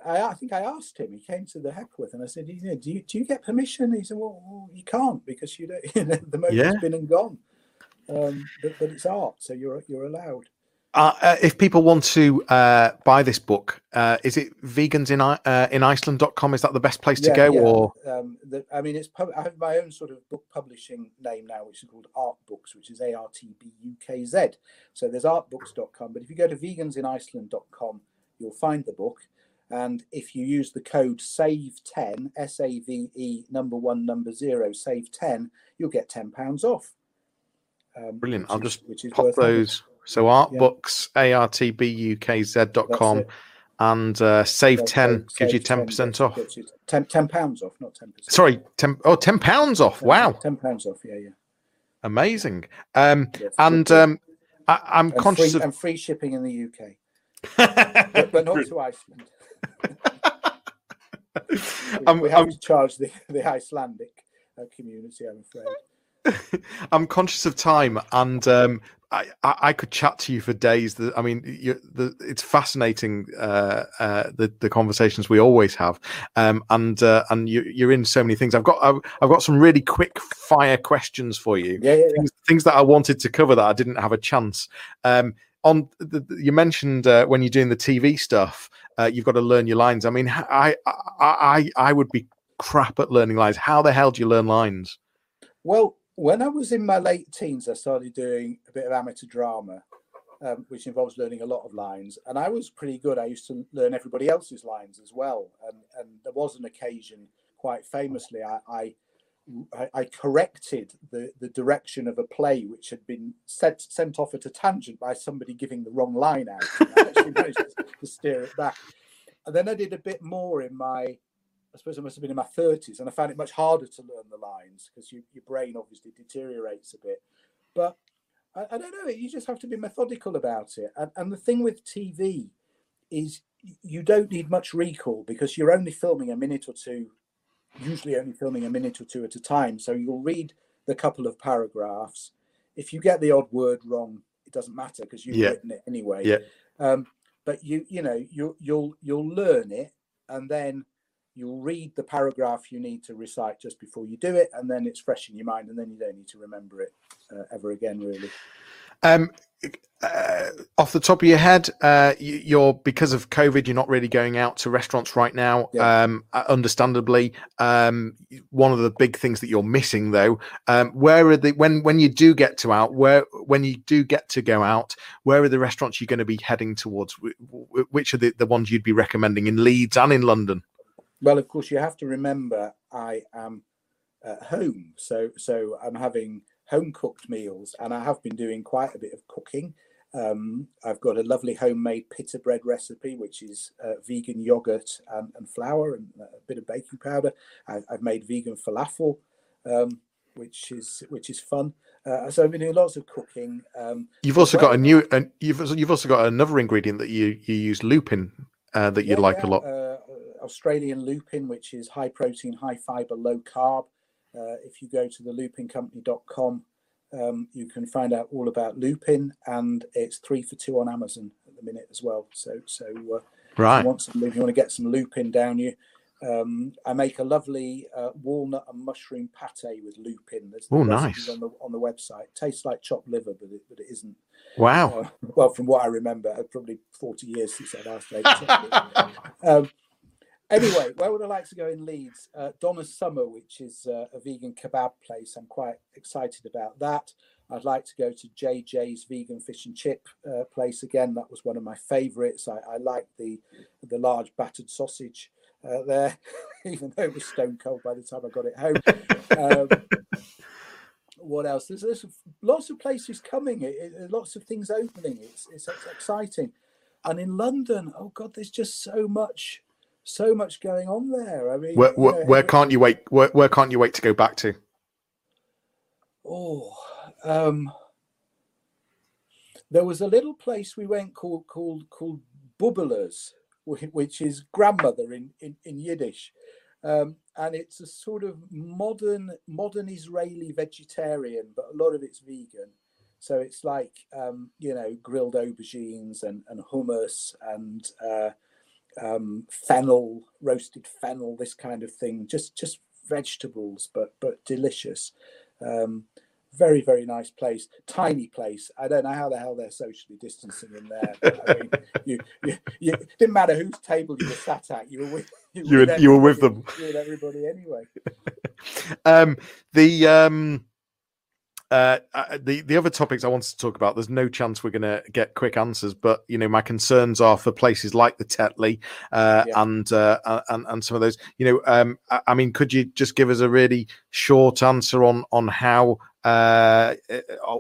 [0.06, 1.12] I, I think I asked him.
[1.12, 3.44] He came to the Hepworth, and I said, "You know, do you do you get
[3.44, 5.84] permission?" He said, "Well, well you can't because you don't.
[5.96, 6.74] You know, the moment's yeah.
[6.82, 7.38] been and gone.
[8.08, 10.50] Um, but, but it's art, so you're you're allowed."
[10.96, 15.20] Uh, uh, if people want to uh, buy this book, uh, is it vegans in
[15.20, 16.54] uh, in Iceland.com?
[16.54, 17.52] Is that the best place to go?
[17.52, 17.60] Yeah.
[17.60, 21.12] Or um, the, I mean, it's pub- I have my own sort of book publishing
[21.22, 24.24] name now, which is called Art Books, which is A R T B U K
[24.24, 24.52] Z.
[24.94, 28.02] So there's artbukz.com, but if you go to vegansiniceland.com,
[28.40, 29.20] you'll find the book.
[29.70, 34.72] And if you use the code SAVE10, S A V E number one, number zero,
[34.72, 36.94] SAVE 10, you'll get £10 off.
[37.98, 38.46] Um, Brilliant.
[38.50, 39.84] I'll just is pop those.
[40.06, 41.24] So artbukz, yeah.
[41.24, 43.26] A-R-T-B-U-K-Z.com
[43.80, 46.40] and uh, save yeah, 10 gives you 10% 10, off.
[46.88, 48.12] 10, 10 pounds off, not 10%.
[48.22, 50.02] Sorry, 10, oh, 10 pounds off.
[50.02, 50.32] Wow.
[50.32, 51.00] 10 pounds off.
[51.04, 51.30] Yeah, yeah.
[52.04, 52.66] Amazing.
[52.94, 54.20] Um, and um,
[54.68, 55.64] I, am conscious free, of.
[55.64, 56.92] And free shipping in the UK,
[58.14, 59.24] but, but, not to Iceland.
[62.08, 64.24] um, we have um, to charge the, the Icelandic
[64.58, 66.64] uh, community, I'm afraid.
[66.92, 68.82] I'm conscious of time, and um,
[69.16, 71.00] I, I, could chat to you for days.
[71.16, 76.00] I mean, the, it's fascinating uh, uh, the the conversations we always have,
[76.36, 78.54] um, and uh, and you, are in so many things.
[78.54, 81.80] I've got I've, I've, got some really quick fire questions for you.
[81.82, 84.68] Yeah, yeah, things, things, that I wanted to cover that I didn't have a chance.
[85.04, 89.34] Um, on the, you mentioned uh, when you're doing the TV stuff, uh, you've got
[89.34, 90.06] to learn your lines.
[90.06, 92.28] I mean, I I I, I would be
[92.60, 93.56] crap at learning lines.
[93.56, 95.00] How the hell do you learn lines?
[95.64, 99.28] Well, when I was in my late teens, I started doing a bit of amateur
[99.28, 99.84] drama,
[100.42, 102.18] um, which involves learning a lot of lines.
[102.26, 103.18] And I was pretty good.
[103.18, 105.50] I used to learn everybody else's lines as well.
[105.68, 108.96] And, and there was an occasion, quite famously, I, I,
[109.94, 114.46] I corrected the, the direction of a play which had been set, sent off at
[114.46, 116.64] a tangent by somebody giving the wrong line out.
[116.98, 117.64] I actually managed
[118.00, 118.78] to steer it back.
[119.46, 121.18] And then I did a bit more in my
[121.76, 123.86] I suppose I must have been in my 30s, and I found it much harder
[123.86, 127.22] to learn the lines because you, your brain obviously deteriorates a bit.
[127.74, 127.98] But
[128.56, 130.94] I, I, don't know, you just have to be methodical about it.
[130.96, 132.48] And, and the thing with TV
[133.12, 133.42] is
[133.82, 137.12] you don't need much recall because you're only filming a minute or two,
[137.82, 139.78] usually only filming a minute or two at a time.
[139.78, 140.54] So you'll read
[140.88, 142.32] the couple of paragraphs.
[142.78, 145.50] If you get the odd word wrong, it doesn't matter because you've yeah.
[145.50, 146.26] written it anyway.
[146.26, 146.38] Yeah.
[146.80, 147.08] Um,
[147.44, 149.92] but you, you know, you, you'll you'll learn it,
[150.30, 150.86] and then
[151.36, 154.88] you'll read the paragraph you need to recite just before you do it, and then
[154.88, 156.94] it's fresh in your mind, and then you don't need to remember it
[157.32, 158.30] uh, ever again, really.
[159.04, 159.30] Um,
[160.02, 164.08] uh, off the top of your head, uh, you're because of COVID, you're not really
[164.08, 165.70] going out to restaurants right now.
[165.74, 166.04] Yeah.
[166.04, 168.16] Um, uh, understandably, um,
[168.50, 172.00] one of the big things that you're missing, though, um, where are the when when
[172.00, 175.50] you do get to out, where when you do get to go out, where are
[175.50, 177.16] the restaurants you're going to be heading towards?
[177.92, 180.64] Which are the, the ones you'd be recommending in Leeds and in London?
[181.26, 183.64] Well, of course, you have to remember I am
[184.24, 188.94] at home, so so I'm having home cooked meals, and I have been doing quite
[188.94, 189.74] a bit of cooking.
[190.14, 195.34] Um, I've got a lovely homemade pita bread recipe, which is uh, vegan yogurt and,
[195.36, 197.32] and, flour and a bit of baking powder.
[197.68, 199.18] I, have made vegan falafel,
[199.66, 200.00] um,
[200.36, 201.74] which is which is fun.
[202.06, 203.64] Uh, so I've been doing lots of cooking.
[203.76, 207.10] Um, you've also well, got a new, and you've you've also got another ingredient that
[207.10, 208.32] you you use lupin
[208.76, 209.64] uh, that you yeah, like yeah, a lot.
[210.46, 213.86] Australian lupin, which is high protein, high fiber, low carb.
[214.34, 216.64] Uh, if you go to the lupincompany.com,
[217.14, 221.32] um, you can find out all about lupin, and it's three for two on Amazon
[221.48, 222.28] at the minute as well.
[222.34, 223.20] So, so uh,
[223.58, 223.80] right.
[223.80, 225.74] If you want some, if you want to get some lupin down you,
[226.24, 230.52] um, I make a lovely uh, walnut and mushroom pate with lupin.
[230.72, 232.28] oh, nice on the on the website.
[232.34, 234.16] Tastes like chopped liver, but it, but it isn't.
[234.58, 235.00] Wow.
[235.00, 239.48] Uh, well, from what I remember, uh, probably forty years since I last ate it.
[239.48, 239.70] um,
[240.56, 242.30] Anyway, where would I like to go in Leeds?
[242.34, 245.36] Uh, Doner Summer, which is uh, a vegan kebab place.
[245.36, 247.12] I'm quite excited about that.
[247.50, 251.14] I'd like to go to JJ's vegan fish and chip uh, place again.
[251.14, 252.48] That was one of my favourites.
[252.48, 253.42] I, I like the
[253.84, 255.30] the large battered sausage.
[255.64, 256.18] uh, there,
[256.66, 258.76] even though it was stone cold by the time I got it home.
[259.38, 259.70] Um,
[261.18, 261.68] what else?
[261.68, 262.06] There's, there's,
[262.42, 263.62] lots of places coming.
[263.62, 265.18] It, it, lots of things opening.
[265.22, 266.52] It's, it's exciting.
[267.04, 269.62] And in London, oh god, there's just so much,
[270.06, 271.52] so much going on there.
[271.52, 273.00] I mean, where, where, know, where can't you wait?
[273.10, 274.54] Where, where can't you wait to go back to?
[276.26, 276.74] Oh,
[277.24, 277.72] um,
[279.70, 282.22] there was a little place we went called called called
[282.60, 283.34] Bubala's,
[283.66, 286.32] which is grandmother in in, in Yiddish,
[286.84, 292.20] um, and it's a sort of modern modern Israeli vegetarian, but a lot of it's
[292.20, 292.70] vegan.
[293.20, 298.30] So it's like um, you know grilled aubergines and, and hummus and uh,
[299.02, 302.28] um, fennel, roasted fennel, this kind of thing.
[302.28, 305.12] Just just vegetables, but but delicious.
[305.66, 306.06] Um,
[306.58, 310.70] very very nice place tiny place i don't know how the hell they're socially distancing
[310.78, 311.14] in there
[311.48, 311.70] I mean,
[312.06, 315.64] you, you, you, didn't matter whose table you were sat at you were with you,
[315.66, 317.84] you were, you were with them with everybody anyway
[319.06, 319.38] um
[319.74, 320.66] the um
[321.72, 324.70] uh, uh, the the other topics I wanted to talk about, there's no chance we're
[324.70, 328.26] going to get quick answers, but you know my concerns are for places like the
[328.26, 328.80] Tetley
[329.12, 329.62] uh, yeah.
[329.62, 331.18] and, uh, and and some of those.
[331.38, 335.04] You know, um, I, I, mean, could you just give us a really short answer
[335.04, 336.96] on on how uh,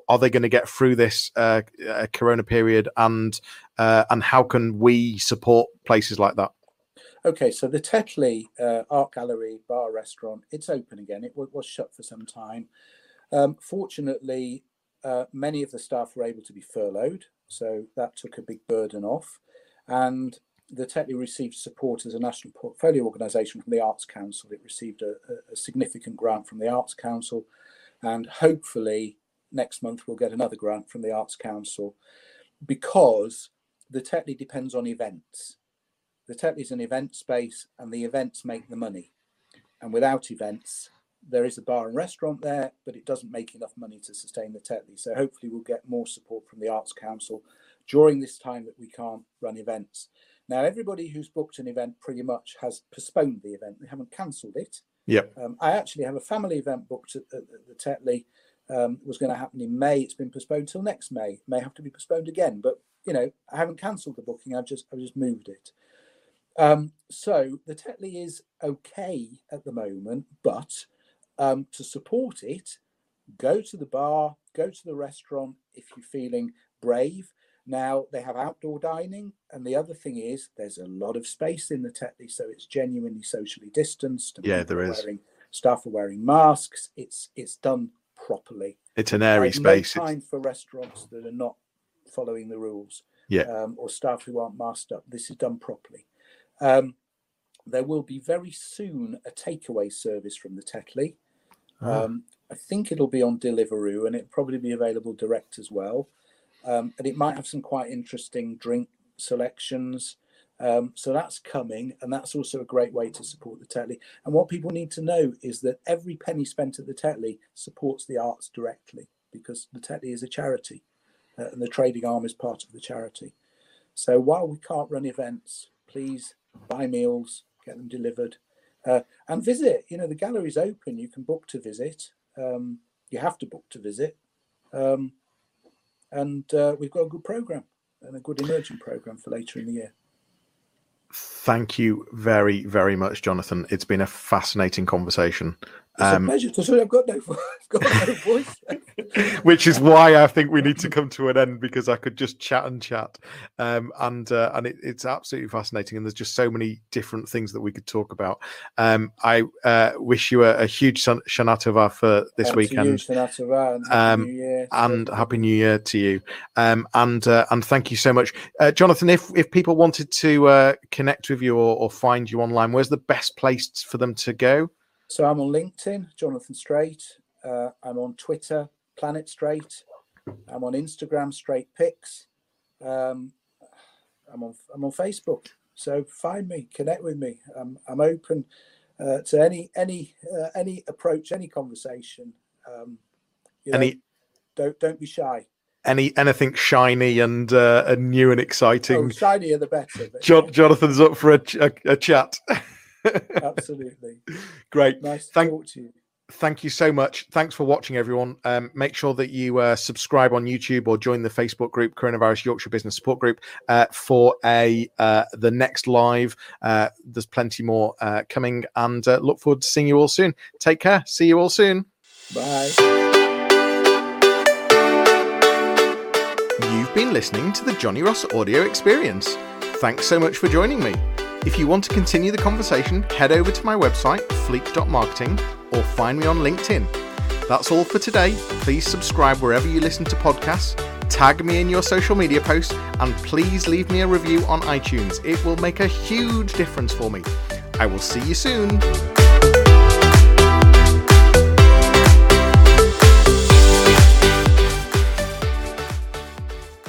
[0.07, 3.39] are they going to get through this uh, uh, Corona period, and
[3.77, 6.51] uh, and how can we support places like that?
[7.23, 11.23] Okay, so the Tetley uh, Art Gallery Bar Restaurant it's open again.
[11.23, 12.67] It w- was shut for some time.
[13.35, 14.63] Um, fortunately,
[15.03, 18.65] uh, many of the staff were able to be furloughed, so that took a big
[18.67, 19.39] burden off.
[19.87, 24.49] And the Tetley received support as a national portfolio organisation from the Arts Council.
[24.51, 25.15] It received a,
[25.51, 27.45] a significant grant from the Arts Council
[28.01, 29.17] and hopefully
[29.51, 31.95] next month we'll get another grant from the Arts Council
[32.65, 33.49] because
[33.89, 35.57] the Tetley depends on events.
[36.27, 39.11] The Tetley is an event space and the events make the money.
[39.81, 40.89] And without events,
[41.27, 44.53] there is a bar and restaurant there, but it doesn't make enough money to sustain
[44.53, 44.97] the Tetley.
[44.97, 47.41] So hopefully we'll get more support from the Arts Council
[47.87, 50.09] during this time that we can't run events.
[50.47, 53.77] Now, everybody who's booked an event pretty much has postponed the event.
[53.81, 54.81] They haven't cancelled it.
[55.07, 55.23] Yeah.
[55.41, 58.25] Um, I actually have a family event booked at, at, at the Tetley.
[58.67, 60.01] Um, was going to happen in May.
[60.01, 61.33] It's been postponed till next May.
[61.33, 64.55] It May have to be postponed again, but you know I haven't cancelled the booking.
[64.55, 65.69] I've just I've just moved it.
[66.57, 70.73] Um, so the Tetley is okay at the moment, but
[71.37, 72.77] um, to support it,
[73.37, 77.33] go to the bar, go to the restaurant if you're feeling brave.
[77.67, 81.71] Now they have outdoor dining, and the other thing is there's a lot of space
[81.71, 84.39] in the Tetley, so it's genuinely socially distanced.
[84.43, 84.99] yeah, there is.
[84.99, 85.19] Wearing,
[85.49, 86.89] staff are wearing masks.
[86.95, 88.77] It's it's done properly.
[88.95, 89.95] It's an airy space.
[89.95, 91.55] No time for restaurants that are not
[92.13, 93.03] following the rules.
[93.27, 93.43] Yeah.
[93.43, 95.03] Um, or staff who aren't masked up.
[95.07, 96.05] This is done properly.
[96.61, 96.93] Um,
[97.65, 101.15] there will be very soon a takeaway service from the Tetley.
[101.81, 102.05] Oh.
[102.05, 106.07] Um, I think it'll be on Deliveroo and it'll probably be available direct as well
[106.65, 110.17] um, and it might have some quite interesting drink selections.
[110.59, 113.99] Um, so that's coming, and that's also a great way to support the Tetley.
[114.25, 118.05] And what people need to know is that every penny spent at the Tetley supports
[118.05, 120.83] the arts directly because the Tetley is a charity,
[121.37, 123.33] uh, and the trading arm is part of the charity.
[123.93, 126.35] So while we can't run events, please
[126.69, 128.37] buy meals, get them delivered,
[128.85, 129.85] uh, and visit.
[129.89, 132.09] You know the gallery's open; you can book to visit.
[132.37, 132.79] Um,
[133.09, 134.17] you have to book to visit.
[134.73, 135.13] Um,
[136.11, 137.63] and uh, we've got a good program
[138.01, 139.93] and a good emerging program for later in the year.
[141.13, 143.65] Thank you very, very much, Jonathan.
[143.69, 145.55] It's been a fascinating conversation.
[145.97, 146.49] It's um, a pleasure.
[146.49, 148.55] To say I've got no, I've got no voice.
[149.43, 152.17] which is why I think we need to come to an end because I could
[152.17, 153.17] just chat and chat,
[153.59, 155.97] um, and uh, and it, it's absolutely fascinating.
[155.97, 158.41] And there's just so many different things that we could talk about.
[158.77, 163.15] Um, I uh, wish you a, a huge Shana Tova for this Happy weekend, you,
[163.55, 166.21] and, um, and Happy New Year to you.
[166.57, 169.09] Um, and uh, and thank you so much, uh, Jonathan.
[169.09, 172.89] If if people wanted to uh, connect with you or, or find you online, where's
[172.89, 174.69] the best place for them to go?
[175.07, 177.03] So I'm on LinkedIn, Jonathan Straight.
[177.43, 179.83] Uh, I'm on Twitter, Planet Straight.
[180.51, 182.27] I'm on Instagram, Straight Pics.
[182.83, 183.31] Um,
[184.33, 185.47] I'm on I'm on Facebook.
[185.75, 187.37] So find me, connect with me.
[187.55, 188.45] I'm I'm open
[188.99, 192.33] uh, to any any uh, any approach, any conversation.
[192.67, 192.97] Um,
[193.63, 193.99] you know, any
[194.55, 195.45] don't don't be shy.
[195.85, 198.97] Any anything shiny and uh, and new and exciting.
[198.97, 200.09] Oh, shinier the better.
[200.21, 202.39] John, Jonathan's up for a, a, a chat.
[203.43, 204.17] Absolutely.
[204.71, 205.01] Great.
[205.01, 205.93] Nice to Thank, talk to you.
[206.31, 207.27] thank you so much.
[207.31, 208.37] Thanks for watching, everyone.
[208.43, 212.45] Um, make sure that you uh, subscribe on YouTube or join the Facebook group, Coronavirus
[212.45, 213.39] Yorkshire Business Support Group,
[213.69, 216.35] uh, for a uh, the next live.
[216.61, 220.33] Uh, there's plenty more uh, coming, and uh, look forward to seeing you all soon.
[220.59, 221.03] Take care.
[221.05, 221.85] See you all soon.
[222.33, 222.71] Bye.
[226.71, 229.35] You've been listening to the Johnny Ross audio experience.
[229.79, 230.93] Thanks so much for joining me.
[231.45, 235.39] If you want to continue the conversation, head over to my website, fleek.marketing,
[235.73, 236.87] or find me on LinkedIn.
[237.47, 238.33] That's all for today.
[238.61, 240.75] Please subscribe wherever you listen to podcasts,
[241.07, 245.23] tag me in your social media posts, and please leave me a review on iTunes.
[245.23, 247.21] It will make a huge difference for me.
[247.79, 248.81] I will see you soon.